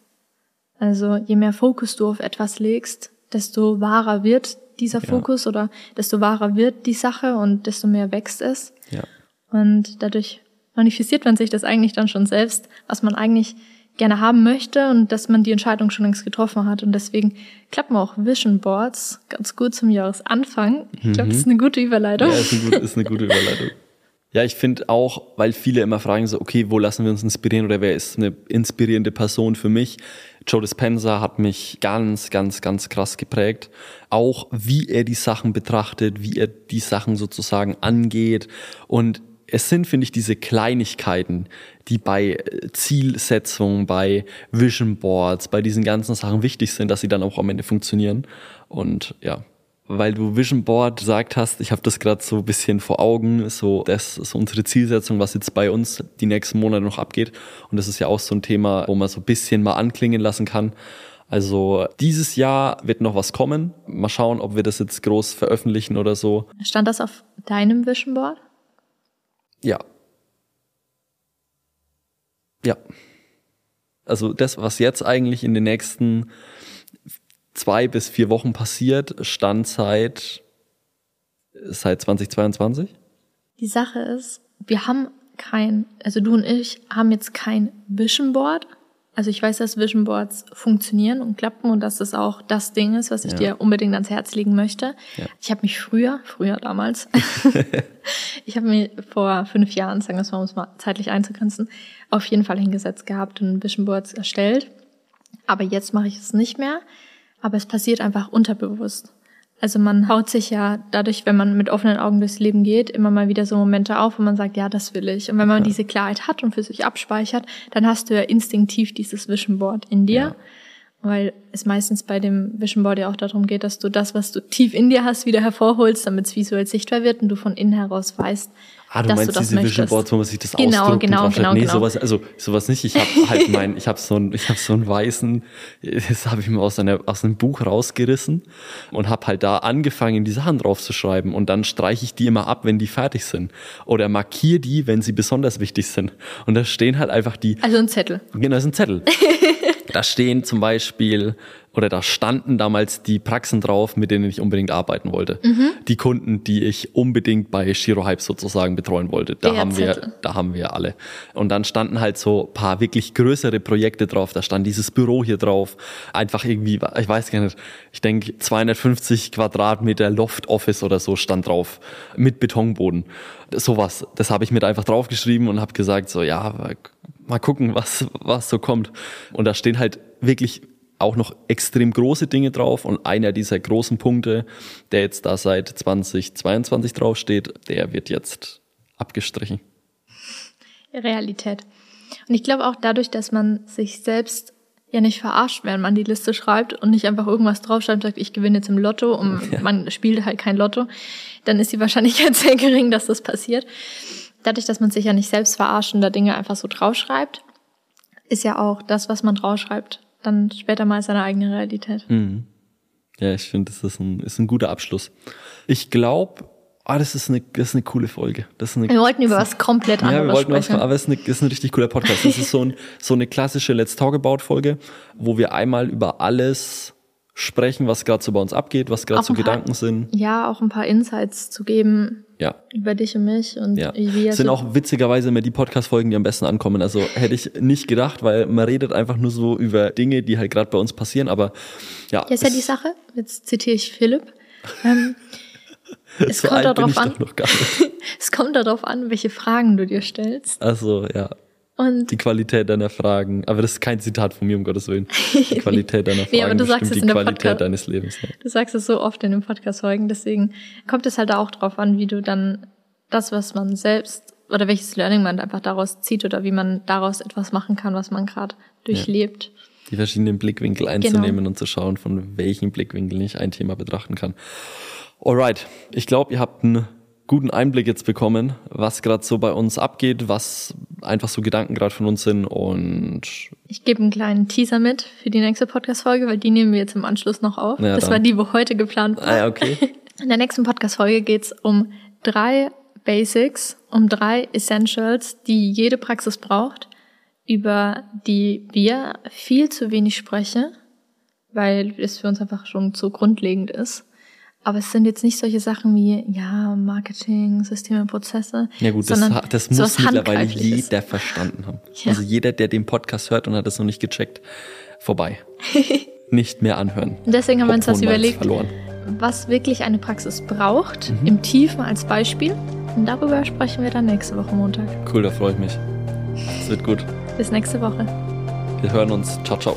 Also 0.79 1.17
je 1.17 1.37
mehr 1.37 1.53
Fokus 1.53 1.97
du 1.97 2.09
auf 2.09 2.21
etwas 2.21 2.59
legst, 2.59 3.11
desto 3.33 3.81
wahrer 3.81 4.23
wird 4.23 4.59
dieser 4.81 5.01
Fokus 5.01 5.45
ja. 5.45 5.51
oder 5.51 5.71
desto 5.97 6.21
wahrer 6.21 6.55
wird 6.57 6.87
die 6.87 6.95
Sache 6.95 7.37
und 7.37 7.67
desto 7.67 7.89
mehr 7.89 8.13
wächst 8.13 8.43
es. 8.43 8.73
Ja. 8.91 9.03
Und 9.51 10.03
dadurch 10.03 10.41
manifestiert 10.75 11.25
man 11.25 11.37
sich 11.37 11.51
das 11.51 11.65
eigentlich 11.65 11.93
dann 11.93 12.09
schon 12.09 12.27
selbst, 12.27 12.69
was 12.87 13.03
man 13.03 13.15
eigentlich 13.15 13.57
gerne 13.97 14.21
haben 14.21 14.45
möchte 14.45 14.91
und 14.91 15.11
dass 15.11 15.29
man 15.29 15.43
die 15.43 15.51
Entscheidung 15.51 15.91
schon 15.91 16.05
längst 16.05 16.25
getroffen 16.25 16.67
hat. 16.67 16.85
Und 16.85 16.93
deswegen 16.93 17.35
klappen 17.73 17.97
auch 17.97 18.15
Vision 18.17 18.61
Boards 18.61 19.21
ganz 19.29 19.57
gut 19.57 19.75
zum 19.75 19.91
Jahresanfang. 19.91 20.87
Ich 20.93 21.13
glaube, 21.13 21.25
mhm. 21.25 21.29
das 21.31 21.39
ist 21.39 21.47
eine 21.47 21.57
gute 21.57 21.81
Überleitung. 21.81 22.29
Ja, 22.29 22.35
ist 22.35 22.53
eine 22.53 22.63
gute, 22.63 22.77
ist 22.77 22.97
eine 22.97 23.05
gute 23.05 23.25
Überleitung. 23.25 23.71
Ja, 24.33 24.45
ich 24.45 24.57
finde 24.57 24.91
auch, 24.91 25.39
weil 25.39 25.55
viele 25.55 25.81
immer 25.81 26.01
fragen 26.01 26.27
so, 26.27 26.39
okay, 26.39 26.67
wo 26.69 26.79
lassen 26.79 27.05
wir 27.05 27.11
uns 27.11 27.23
inspirieren 27.23 27.65
oder 27.65 27.81
wer 27.81 27.95
ist 27.95 28.19
eine 28.19 28.37
inspirierende 28.49 29.11
Person 29.11 29.55
für 29.55 29.71
mich? 29.71 29.97
Joe 30.47 30.61
Dispenza 30.61 31.21
hat 31.23 31.39
mich 31.39 31.79
ganz, 31.81 32.29
ganz, 32.29 32.61
ganz 32.61 32.91
krass 32.91 33.17
geprägt. 33.17 33.71
Auch 34.11 34.49
wie 34.51 34.87
er 34.87 35.05
die 35.05 35.15
Sachen 35.15 35.55
betrachtet, 35.55 36.23
wie 36.23 36.37
er 36.39 36.47
die 36.47 36.81
Sachen 36.81 37.17
sozusagen 37.17 37.77
angeht. 37.81 38.49
Und 38.87 39.23
es 39.47 39.71
sind, 39.71 39.87
finde 39.87 40.05
ich, 40.05 40.13
diese 40.13 40.37
Kleinigkeiten, 40.37 41.47
die 41.89 41.97
bei 41.97 42.37
Zielsetzungen, 42.75 43.87
bei 43.87 44.27
Vision 44.53 44.97
Boards, 44.97 45.49
bei 45.49 45.63
diesen 45.63 45.85
ganzen 45.85 46.15
Sachen 46.15 46.43
wichtig 46.43 46.75
sind, 46.75 46.91
dass 46.91 47.01
sie 47.01 47.09
dann 47.09 47.23
auch 47.23 47.39
am 47.39 47.49
Ende 47.49 47.63
funktionieren. 47.63 48.27
Und 48.69 49.15
ja, 49.23 49.43
weil 49.89 50.13
du 50.13 50.37
Vision 50.37 50.65
Board 50.65 51.01
gesagt 51.01 51.37
hast, 51.37 51.61
ich 51.61 51.73
habe 51.73 51.83
das 51.83 51.99
gerade 51.99 52.23
so 52.23 52.37
ein 52.37 52.45
bisschen 52.45 52.79
vor 52.79 53.01
Augen, 53.01 53.49
so 53.49 53.83
das 53.85 54.19
ist 54.19 54.35
unsere 54.35 54.63
Zielsetzung, 54.63 55.19
was 55.19 55.35
jetzt 55.35 55.55
bei 55.55 55.71
uns 55.71 56.05
die 56.21 56.27
nächsten 56.27 56.61
Monate 56.61 56.85
noch 56.85 56.99
abgeht. 56.99 57.33
Und 57.71 57.79
das 57.79 57.89
ist 57.89 57.99
ja 57.99 58.07
auch 58.07 58.21
so 58.21 58.35
ein 58.35 58.43
Thema, 58.43 58.87
wo 58.87 58.95
man 58.95 59.09
so 59.09 59.21
ein 59.21 59.25
bisschen 59.25 59.63
mal 59.63 59.75
anklingen 59.75 60.21
lassen 60.21 60.45
kann. 60.45 60.73
Also 61.29 61.87
dieses 62.01 62.37
Jahr 62.37 62.79
wird 62.83 63.01
noch 63.01 63.15
was 63.15 63.33
kommen. 63.33 63.75
Mal 63.87 64.09
schauen, 64.09 64.41
ob 64.41 64.57
wir 64.57 64.63
das 64.63 64.79
jetzt 64.79 65.03
groß 65.03 65.35
veröffentlichen 65.35 65.97
oder 65.97 66.17
so. 66.17 66.49
Stand 66.63 66.87
das 66.87 67.01
auf 67.01 67.25
deinem 67.47 67.87
Vision 67.87 68.15
Board? 68.15 68.39
Ja. 69.63 69.79
Ja. 72.65 72.77
Also 74.05 74.33
das, 74.33 74.57
was 74.57 74.79
jetzt 74.79 75.05
eigentlich 75.05 75.45
in 75.45 75.53
den 75.53 75.65
nächsten 75.65 76.31
zwei 77.59 77.89
bis 77.89 78.09
vier 78.09 78.31
Wochen 78.31 78.53
passiert, 78.53 79.15
stand 79.23 79.67
seit, 79.67 80.43
seit 81.53 82.01
2022? 82.01 82.95
Die 83.61 83.67
Sache 83.67 83.99
ist, 83.99 84.41
wir 84.67 84.87
haben 84.87 85.09
kein, 85.37 85.87
also 86.05 86.21
du 86.21 86.35
und 86.35 86.45
ich 86.45 86.81
haben 86.91 87.11
jetzt 87.11 87.35
kein 87.35 87.73
Vision 87.89 88.33
Board. 88.33 88.67
Also 89.15 89.31
ich 89.31 89.43
weiß, 89.43 89.59
dass 89.59 89.77
Vision 89.77 90.05
Boards 90.05 90.45
funktionieren 90.53 91.21
und 91.21 91.37
klappen 91.37 91.71
und 91.71 91.81
dass 91.81 91.97
das 91.97 92.15
auch 92.15 92.41
das 92.41 92.73
Ding 92.73 92.95
ist, 92.95 93.11
was 93.11 93.25
ich 93.25 93.33
ja. 93.33 93.39
dir 93.39 93.61
unbedingt 93.61 93.95
ans 93.95 94.11
Herz 94.11 94.37
legen 94.37 94.55
möchte. 94.55 94.95
Ja. 95.17 95.27
Ich 95.41 95.51
habe 95.51 95.63
mich 95.63 95.81
früher, 95.81 96.21
früher 96.25 96.57
damals, 96.59 97.09
ich 98.45 98.57
habe 98.57 98.69
mir 98.69 98.91
vor 99.11 99.45
fünf 99.47 99.75
Jahren, 99.75 100.01
sagen 100.01 100.19
wir 100.19 100.23
es 100.23 100.31
mal, 100.31 100.39
um 100.39 100.45
es 100.45 100.55
mal 100.55 100.69
zeitlich 100.79 101.11
einzugrenzen, 101.11 101.69
auf 102.11 102.25
jeden 102.27 102.45
Fall 102.45 102.61
hingesetzt 102.61 103.07
gehabt 103.07 103.41
und 103.41 103.65
Vision 103.65 103.87
Boards 103.87 104.15
erstellt. 104.15 104.71
Aber 105.49 105.65
jetzt 105.65 105.95
mache 105.95 106.07
ich 106.07 106.19
es 106.19 106.33
nicht 106.33 106.59
mehr 106.59 106.81
aber 107.41 107.57
es 107.57 107.67
passiert 107.67 108.01
einfach 108.01 108.29
unterbewusst. 108.29 109.13
Also 109.61 109.81
man 109.81 110.09
haut 110.09 110.31
sich 110.31 110.51
ja 110.51 110.79
dadurch, 110.93 111.27
wenn 111.27 111.37
man 111.37 111.57
mit 111.57 111.69
offenen 111.69 111.97
Augen 111.97 112.21
durchs 112.21 112.39
Leben 112.39 112.63
geht, 112.63 112.91
immer 112.91 113.11
mal 113.11 113.27
wieder 113.27 113.45
so 113.45 113.57
Momente 113.57 113.99
auf, 113.99 114.19
wo 114.19 114.23
man 114.23 114.37
sagt, 114.37 114.57
ja, 114.57 114.69
das 114.69 114.95
will 114.95 115.09
ich. 115.09 115.31
Und 115.33 115.39
wenn 115.39 115.49
man 115.49 115.59
ja. 115.59 115.65
diese 115.65 115.85
Klarheit 115.85 116.29
hat 116.29 116.45
und 116.45 116.55
für 116.55 116.63
sich 116.63 116.85
abspeichert, 116.85 117.45
dann 117.73 117.85
hast 117.85 118.09
du 118.09 118.15
ja 118.15 118.23
instinktiv 118.23 118.95
dieses 118.95 119.29
Vision 119.29 119.59
Board 119.59 119.85
in 119.91 120.07
dir. 120.07 120.15
Ja. 120.15 120.37
Weil 121.01 121.33
es 121.53 121.65
meistens 121.65 122.03
bei 122.03 122.19
dem 122.19 122.53
Vision 122.59 122.83
Board 122.83 122.99
ja 122.99 123.09
auch 123.09 123.17
darum 123.17 123.47
geht, 123.47 123.63
dass 123.63 123.79
du 123.79 123.89
das, 123.89 124.15
was 124.15 124.33
du 124.33 124.41
tief 124.41 124.75
in 124.75 124.91
dir 124.91 125.05
hast, 125.05 125.27
wieder 125.27 125.41
hervorholst, 125.41 126.07
damit 126.07 126.27
es 126.27 126.35
visuell 126.35 126.67
sichtbar 126.67 127.05
wird 127.05 127.23
und 127.23 127.29
du 127.29 127.37
von 127.37 127.55
innen 127.55 127.73
heraus 127.73 128.19
weißt, 128.19 128.51
Ah, 128.91 129.03
du 129.03 129.15
meinst 129.15 129.37
du 129.37 129.39
diese 129.39 129.55
möchtest. 129.55 129.73
Vision 129.75 129.89
Boards, 129.89 130.13
wo 130.13 130.17
man 130.17 130.25
sich 130.25 130.39
das 130.39 130.53
genau, 130.53 130.85
ausdruckt 130.85 131.01
genau, 131.01 131.27
und 131.27 131.35
genau, 131.35 131.53
Nee, 131.53 131.61
genau. 131.61 131.73
sowas, 131.75 131.97
also 131.97 132.23
sowas 132.39 132.69
nicht. 132.69 132.85
Ich 132.85 132.95
habe 132.95 133.29
halt 133.29 133.49
mein, 133.51 133.77
ich 133.77 133.87
habe 133.87 134.01
so 134.01 134.17
ein, 134.17 134.33
ich 134.33 134.49
habe 134.49 134.59
so 134.59 134.73
einen 134.73 134.87
weißen, 134.87 135.43
das 135.83 136.27
habe 136.27 136.41
ich 136.41 136.49
mir 136.49 136.59
aus, 136.61 136.79
einer, 136.79 137.01
aus 137.05 137.23
einem 137.23 137.37
Buch 137.37 137.65
rausgerissen 137.67 138.45
und 138.91 139.09
habe 139.11 139.27
halt 139.27 139.43
da 139.43 139.59
angefangen, 139.59 140.25
die 140.25 140.31
Sachen 140.31 140.59
drauf 140.59 140.81
zu 140.81 140.95
schreiben 140.95 141.35
und 141.35 141.51
dann 141.51 141.65
streiche 141.65 142.05
ich 142.05 142.15
die 142.15 142.27
immer 142.27 142.47
ab, 142.47 142.65
wenn 142.65 142.79
die 142.79 142.87
fertig 142.87 143.27
sind 143.27 143.53
oder 143.85 144.09
markiere 144.09 144.59
die, 144.61 144.87
wenn 144.87 145.03
sie 145.03 145.13
besonders 145.13 145.61
wichtig 145.61 145.87
sind. 145.89 146.13
Und 146.47 146.55
da 146.55 146.65
stehen 146.65 146.99
halt 146.99 147.11
einfach 147.11 147.37
die. 147.37 147.59
Also 147.61 147.77
ein 147.77 147.89
Zettel. 147.89 148.23
Genau, 148.33 148.57
das 148.57 148.65
ist 148.65 148.71
ein 148.71 148.73
Zettel. 148.73 149.03
da 149.93 150.03
stehen 150.03 150.45
zum 150.45 150.61
Beispiel 150.61 151.37
oder 151.79 151.89
da 151.89 152.03
standen 152.03 152.59
damals 152.59 153.03
die 153.03 153.21
Praxen 153.21 153.61
drauf, 153.61 153.97
mit 153.97 154.11
denen 154.11 154.25
ich 154.25 154.41
unbedingt 154.41 154.73
arbeiten 154.73 155.13
wollte. 155.13 155.39
Mhm. 155.45 155.71
Die 155.87 155.97
Kunden, 155.97 156.43
die 156.43 156.65
ich 156.65 156.95
unbedingt 156.97 157.53
bei 157.53 157.73
Shiro 157.73 158.05
Hype 158.05 158.21
sozusagen 158.21 158.75
betreuen 158.75 159.13
wollte. 159.13 159.37
Da 159.37 159.57
haben 159.57 159.77
wir, 159.77 160.13
da 160.23 160.35
haben 160.35 160.55
wir 160.55 160.75
alle. 160.75 160.97
Und 161.35 161.51
dann 161.51 161.63
standen 161.63 162.01
halt 162.01 162.19
so 162.19 162.51
paar 162.53 162.81
wirklich 162.81 163.15
größere 163.15 163.61
Projekte 163.61 164.09
drauf. 164.09 164.33
Da 164.33 164.43
stand 164.43 164.67
dieses 164.67 164.91
Büro 164.91 165.23
hier 165.23 165.37
drauf. 165.37 165.77
Einfach 166.13 166.45
irgendwie, 166.45 166.81
ich 166.99 167.09
weiß 167.09 167.31
gar 167.31 167.43
nicht, 167.43 167.57
ich 167.93 168.01
denke 168.01 168.37
250 168.37 169.31
Quadratmeter 169.31 170.11
Loft 170.11 170.49
Office 170.49 170.83
oder 170.83 170.99
so 170.99 171.15
stand 171.15 171.47
drauf. 171.47 171.79
Mit 172.17 172.41
Betonboden. 172.41 173.05
Sowas. 173.55 174.05
Das 174.17 174.33
habe 174.33 174.43
ich 174.43 174.51
mit 174.51 174.65
einfach 174.65 174.85
draufgeschrieben 174.85 175.47
und 175.47 175.61
habe 175.61 175.75
gesagt 175.75 176.09
so, 176.09 176.23
ja, 176.23 176.55
mal 177.29 177.39
gucken, 177.39 177.75
was, 177.75 178.07
was 178.21 178.49
so 178.49 178.59
kommt. 178.59 178.93
Und 179.33 179.45
da 179.45 179.55
stehen 179.55 179.79
halt 179.79 179.99
wirklich 180.21 180.63
auch 180.99 181.17
noch 181.17 181.35
extrem 181.47 181.93
große 181.93 182.27
Dinge 182.27 182.51
drauf 182.51 182.85
und 182.85 183.07
einer 183.07 183.33
dieser 183.33 183.59
großen 183.59 183.99
Punkte, 183.99 184.45
der 184.91 185.01
jetzt 185.01 185.27
da 185.27 185.37
seit 185.37 185.69
2022 185.69 186.93
draufsteht, 186.93 187.69
der 187.69 187.93
wird 187.93 188.11
jetzt 188.11 188.61
abgestrichen. 188.97 189.61
Realität. 190.93 191.63
Und 192.29 192.35
ich 192.35 192.43
glaube 192.43 192.67
auch 192.67 192.77
dadurch, 192.77 193.11
dass 193.11 193.33
man 193.33 193.67
sich 193.67 194.01
selbst 194.01 194.55
ja 194.91 195.01
nicht 195.01 195.21
verarscht, 195.21 195.65
wenn 195.65 195.81
man 195.81 195.95
die 195.95 196.03
Liste 196.03 196.33
schreibt 196.33 196.73
und 196.73 196.91
nicht 196.91 197.07
einfach 197.07 197.27
irgendwas 197.27 197.61
draufschreibt 197.61 197.97
und 197.97 198.03
sagt, 198.03 198.19
ich 198.19 198.33
gewinne 198.33 198.59
jetzt 198.59 198.69
im 198.69 198.79
Lotto 198.79 199.15
und 199.15 199.41
ja. 199.53 199.61
man 199.61 199.91
spielt 199.91 200.25
halt 200.25 200.39
kein 200.39 200.57
Lotto, 200.57 200.87
dann 201.45 201.61
ist 201.61 201.73
die 201.73 201.81
Wahrscheinlichkeit 201.81 202.35
sehr 202.35 202.57
gering, 202.57 202.91
dass 202.91 203.07
das 203.07 203.23
passiert. 203.23 203.67
Dadurch, 204.49 204.65
dass 204.65 204.81
man 204.81 204.91
sich 204.91 205.05
ja 205.05 205.13
nicht 205.13 205.29
selbst 205.29 205.61
da 205.61 206.09
Dinge 206.09 206.35
einfach 206.35 206.57
so 206.57 206.69
draufschreibt, 206.69 207.45
ist 208.31 208.45
ja 208.45 208.59
auch 208.59 208.81
das, 208.81 209.11
was 209.11 209.23
man 209.23 209.35
draufschreibt, 209.35 210.01
dann 210.23 210.51
später 210.51 210.87
mal 210.87 211.03
seine 211.03 211.23
eigene 211.23 211.55
Realität. 211.55 212.07
Mhm. 212.09 212.47
Ja, 213.21 213.35
ich 213.35 213.51
finde, 213.51 213.71
das 213.71 213.85
ist 213.85 214.01
ein, 214.01 214.21
ist 214.21 214.39
ein 214.39 214.47
guter 214.47 214.71
Abschluss. 214.71 215.11
Ich 215.67 215.91
glaube, 215.91 216.49
ah, 216.85 216.99
das 216.99 217.15
ist 217.15 217.29
eine, 217.29 217.43
das 217.43 217.69
ist 217.69 217.75
eine 217.75 217.83
coole 217.83 218.09
Folge. 218.09 218.47
Das 218.57 218.71
ist 218.71 218.79
eine, 218.79 218.89
wir 218.89 219.01
wollten 219.01 219.21
über 219.21 219.37
was 219.37 219.59
komplett 219.59 220.03
anderes 220.03 220.19
Ja, 220.19 220.27
wir 220.27 220.33
wollten 220.33 220.53
sprechen. 220.53 220.77
was, 220.77 220.81
aber 220.81 220.95
es 220.95 221.03
ist, 221.03 221.09
eine, 221.09 221.21
ist 221.21 221.43
ein 221.43 221.49
richtig 221.49 221.73
cooler 221.73 221.89
Podcast. 221.89 222.25
Das 222.25 222.39
ist 222.39 222.51
so, 222.51 222.65
ein, 222.65 222.75
so 222.99 223.13
eine 223.13 223.27
klassische 223.27 223.75
Let's 223.75 223.97
Talk 223.97 224.15
About 224.15 224.39
Folge, 224.39 224.79
wo 225.15 225.37
wir 225.37 225.53
einmal 225.53 225.91
über 225.91 226.23
alles 226.23 226.95
sprechen, 227.39 227.87
was 227.87 228.05
gerade 228.05 228.23
so 228.23 228.33
bei 228.33 228.41
uns 228.41 228.53
abgeht, 228.53 228.91
was 228.91 229.07
gerade 229.07 229.23
so 229.23 229.33
paar, 229.33 229.45
Gedanken 229.45 229.73
sind. 229.73 230.09
Ja, 230.13 230.51
auch 230.51 230.61
ein 230.61 230.69
paar 230.69 230.87
Insights 230.87 231.51
zu 231.51 231.63
geben 231.63 232.25
ja. 232.41 232.57
über 232.75 232.97
dich 232.97 233.15
und 233.15 233.27
mich 233.27 233.57
und 233.57 233.77
ja. 233.77 233.93
wie 233.95 234.27
es 234.27 234.39
sind 234.39 234.49
auch 234.49 234.75
witzigerweise 234.75 235.29
immer 235.29 235.41
die 235.41 235.53
Podcast-Folgen, 235.53 236.11
die 236.11 236.17
am 236.17 236.25
besten 236.25 236.47
ankommen. 236.47 236.83
Also 236.83 236.99
hätte 237.01 237.35
ich 237.35 237.53
nicht 237.61 237.87
gedacht, 237.87 238.25
weil 238.25 238.47
man 238.47 238.65
redet 238.65 238.93
einfach 238.93 239.17
nur 239.17 239.31
so 239.31 239.57
über 239.57 239.91
Dinge, 239.91 240.25
die 240.25 240.37
halt 240.37 240.51
gerade 240.51 240.69
bei 240.69 240.79
uns 240.79 240.93
passieren. 240.93 241.29
Aber 241.29 241.53
ja. 242.11 242.27
Jetzt 242.29 242.43
ist 242.43 242.51
ja 242.51 242.57
die 242.57 242.61
Sache. 242.61 242.95
Jetzt 243.15 243.47
zitiere 243.47 243.77
ich 243.77 243.93
Philipp. 243.93 244.33
Ähm, 244.83 245.15
es 246.19 246.41
so 246.41 246.49
kommt 246.49 246.65
darauf 246.65 246.99
an. 246.99 247.15
es 248.19 248.33
kommt 248.33 248.57
darauf 248.57 248.83
an, 248.83 249.11
welche 249.11 249.31
Fragen 249.31 249.77
du 249.77 249.87
dir 249.87 250.03
stellst. 250.03 250.61
Also 250.61 251.07
ja. 251.15 251.31
Und 251.79 252.11
die 252.11 252.17
Qualität 252.17 252.69
deiner 252.69 252.91
Fragen. 252.91 253.45
Aber 253.47 253.63
das 253.63 253.75
ist 253.75 253.81
kein 253.81 254.01
Zitat 254.01 254.35
von 254.35 254.49
mir, 254.49 254.57
um 254.57 254.65
Gottes 254.65 254.89
Willen. 254.89 255.07
Die 255.33 255.43
Qualität 255.61 256.09
deiner 256.09 256.23
Fragen 256.23 256.31
nee, 256.33 256.43
aber 256.43 256.57
du 256.57 256.65
sagst 256.65 256.91
es 256.91 256.97
in 256.97 257.07
die 257.07 257.13
Qualität 257.13 257.39
Podcast, 257.39 257.61
deines 257.61 257.87
Lebens. 257.87 258.21
Ne? 258.21 258.31
Du 258.43 258.49
sagst 258.49 258.75
es 258.75 258.85
so 258.85 259.01
oft 259.01 259.23
in 259.23 259.31
den 259.31 259.43
Podcast-Folgen, 259.43 260.09
deswegen 260.09 260.55
kommt 260.89 261.07
es 261.07 261.19
halt 261.19 261.33
auch 261.33 261.53
drauf 261.53 261.79
an, 261.79 261.97
wie 261.97 262.09
du 262.09 262.21
dann 262.21 262.67
das, 263.11 263.31
was 263.31 263.55
man 263.55 263.77
selbst 263.77 264.35
oder 264.51 264.67
welches 264.67 264.97
Learning 264.97 265.23
man 265.23 265.39
einfach 265.39 265.61
daraus 265.61 266.01
zieht 266.01 266.25
oder 266.25 266.43
wie 266.43 266.51
man 266.51 266.83
daraus 266.87 267.21
etwas 267.21 267.53
machen 267.53 267.77
kann, 267.77 267.95
was 267.95 268.11
man 268.11 268.27
gerade 268.27 268.57
durchlebt. 268.83 269.45
Ja. 269.45 269.51
Die 269.93 269.97
verschiedenen 269.97 270.39
Blickwinkel 270.39 270.89
einzunehmen 270.89 271.37
genau. 271.37 271.51
und 271.51 271.59
zu 271.59 271.67
schauen, 271.67 271.97
von 271.97 272.37
welchen 272.37 272.73
Blickwinkeln 272.73 273.21
ich 273.21 273.39
ein 273.39 273.53
Thema 273.53 273.77
betrachten 273.77 274.17
kann. 274.17 274.35
Alright, 275.21 275.67
ich 275.93 276.07
glaube, 276.07 276.33
ihr 276.33 276.41
habt 276.41 276.65
einen 276.65 276.89
guten 277.29 277.51
Einblick 277.51 277.87
jetzt 277.87 278.07
bekommen, 278.07 278.55
was 278.71 279.03
gerade 279.03 279.25
so 279.25 279.39
bei 279.39 279.53
uns 279.53 279.79
abgeht, 279.79 280.29
was 280.29 280.75
einfach 281.03 281.29
so 281.29 281.43
Gedanken 281.43 281.75
gerade 281.75 281.95
von 281.95 282.07
uns 282.07 282.23
sind 282.23 282.47
und 282.47 283.21
ich 283.69 283.85
gebe 283.85 284.01
einen 284.01 284.11
kleinen 284.11 284.49
Teaser 284.49 284.79
mit 284.79 285.03
für 285.03 285.31
die 285.31 285.41
nächste 285.41 285.67
Podcast-Folge, 285.67 286.27
weil 286.27 286.39
die 286.39 286.51
nehmen 286.51 286.73
wir 286.73 286.79
jetzt 286.79 286.97
im 286.97 287.05
Anschluss 287.05 287.43
noch 287.43 287.59
auf. 287.59 287.79
Ja, 287.79 287.95
das 287.95 288.05
dann. 288.05 288.13
war 288.13 288.19
die, 288.19 288.37
wo 288.37 288.53
heute 288.53 288.75
geplant 288.75 289.19
war. 289.19 289.27
Ah, 289.27 289.47
okay. 289.47 289.77
In 290.21 290.29
der 290.29 290.39
nächsten 290.39 290.65
Podcast-Folge 290.65 291.21
geht's 291.21 291.55
um 291.63 291.93
drei 292.23 292.71
Basics, 293.05 293.77
um 293.91 294.09
drei 294.09 294.49
Essentials, 294.53 295.43
die 295.43 295.71
jede 295.71 295.99
Praxis 295.99 296.39
braucht, 296.39 296.89
über 297.47 298.05
die 298.27 298.67
wir 298.73 299.15
viel 299.31 299.69
zu 299.69 299.91
wenig 299.91 300.17
sprechen, 300.17 300.73
weil 301.53 301.95
es 301.99 302.19
für 302.19 302.27
uns 302.27 302.41
einfach 302.41 302.67
schon 302.67 302.95
zu 302.95 303.11
grundlegend 303.11 303.71
ist 303.71 304.08
Aber 304.65 304.79
es 304.79 304.93
sind 304.93 305.05
jetzt 305.07 305.25
nicht 305.25 305.39
solche 305.39 305.61
Sachen 305.61 305.95
wie, 305.95 306.25
ja, 306.31 306.75
Marketing, 306.77 307.65
Systeme, 307.65 308.05
Prozesse. 308.07 308.69
Ja 308.81 308.91
gut, 308.91 309.09
das, 309.09 309.21
das 309.49 309.71
muss 309.71 309.99
mittlerweile 309.99 310.45
jeder 310.45 311.01
verstanden 311.03 311.67
haben. 311.67 311.81
Ja. 312.05 312.11
Also 312.11 312.23
jeder, 312.23 312.53
der 312.53 312.69
den 312.69 312.85
Podcast 312.87 313.31
hört 313.31 313.49
und 313.49 313.55
hat 313.55 313.67
das 313.67 313.79
noch 313.79 313.87
nicht 313.87 314.01
gecheckt, 314.01 314.41
vorbei. 315.01 315.39
nicht 316.31 316.61
mehr 316.63 316.77
anhören. 316.79 317.17
Und 317.25 317.33
deswegen 317.35 317.61
haben 317.63 317.69
wir 317.69 317.75
uns 317.75 317.87
das 317.87 318.03
überlegt, 318.03 318.47
was 319.19 319.49
wirklich 319.49 319.83
eine 319.85 319.99
Praxis 319.99 320.43
braucht, 320.47 321.11
Mhm. 321.23 321.27
im 321.27 321.43
Tiefen 321.43 321.81
als 321.81 322.05
Beispiel. 322.05 322.55
Und 322.95 323.07
darüber 323.07 323.45
sprechen 323.45 323.83
wir 323.85 323.91
dann 323.91 324.07
nächste 324.07 324.37
Woche 324.37 324.55
Montag. 324.55 324.87
Cool, 325.13 325.23
da 325.23 325.31
freue 325.31 325.53
ich 325.53 325.59
mich. 325.59 325.79
Es 326.61 326.69
wird 326.69 326.85
gut. 326.85 327.05
Bis 327.37 327.51
nächste 327.51 327.81
Woche. 327.81 328.05
Wir 328.83 328.93
hören 328.93 329.11
uns. 329.13 329.39
Ciao, 329.45 329.59
ciao. 329.59 329.77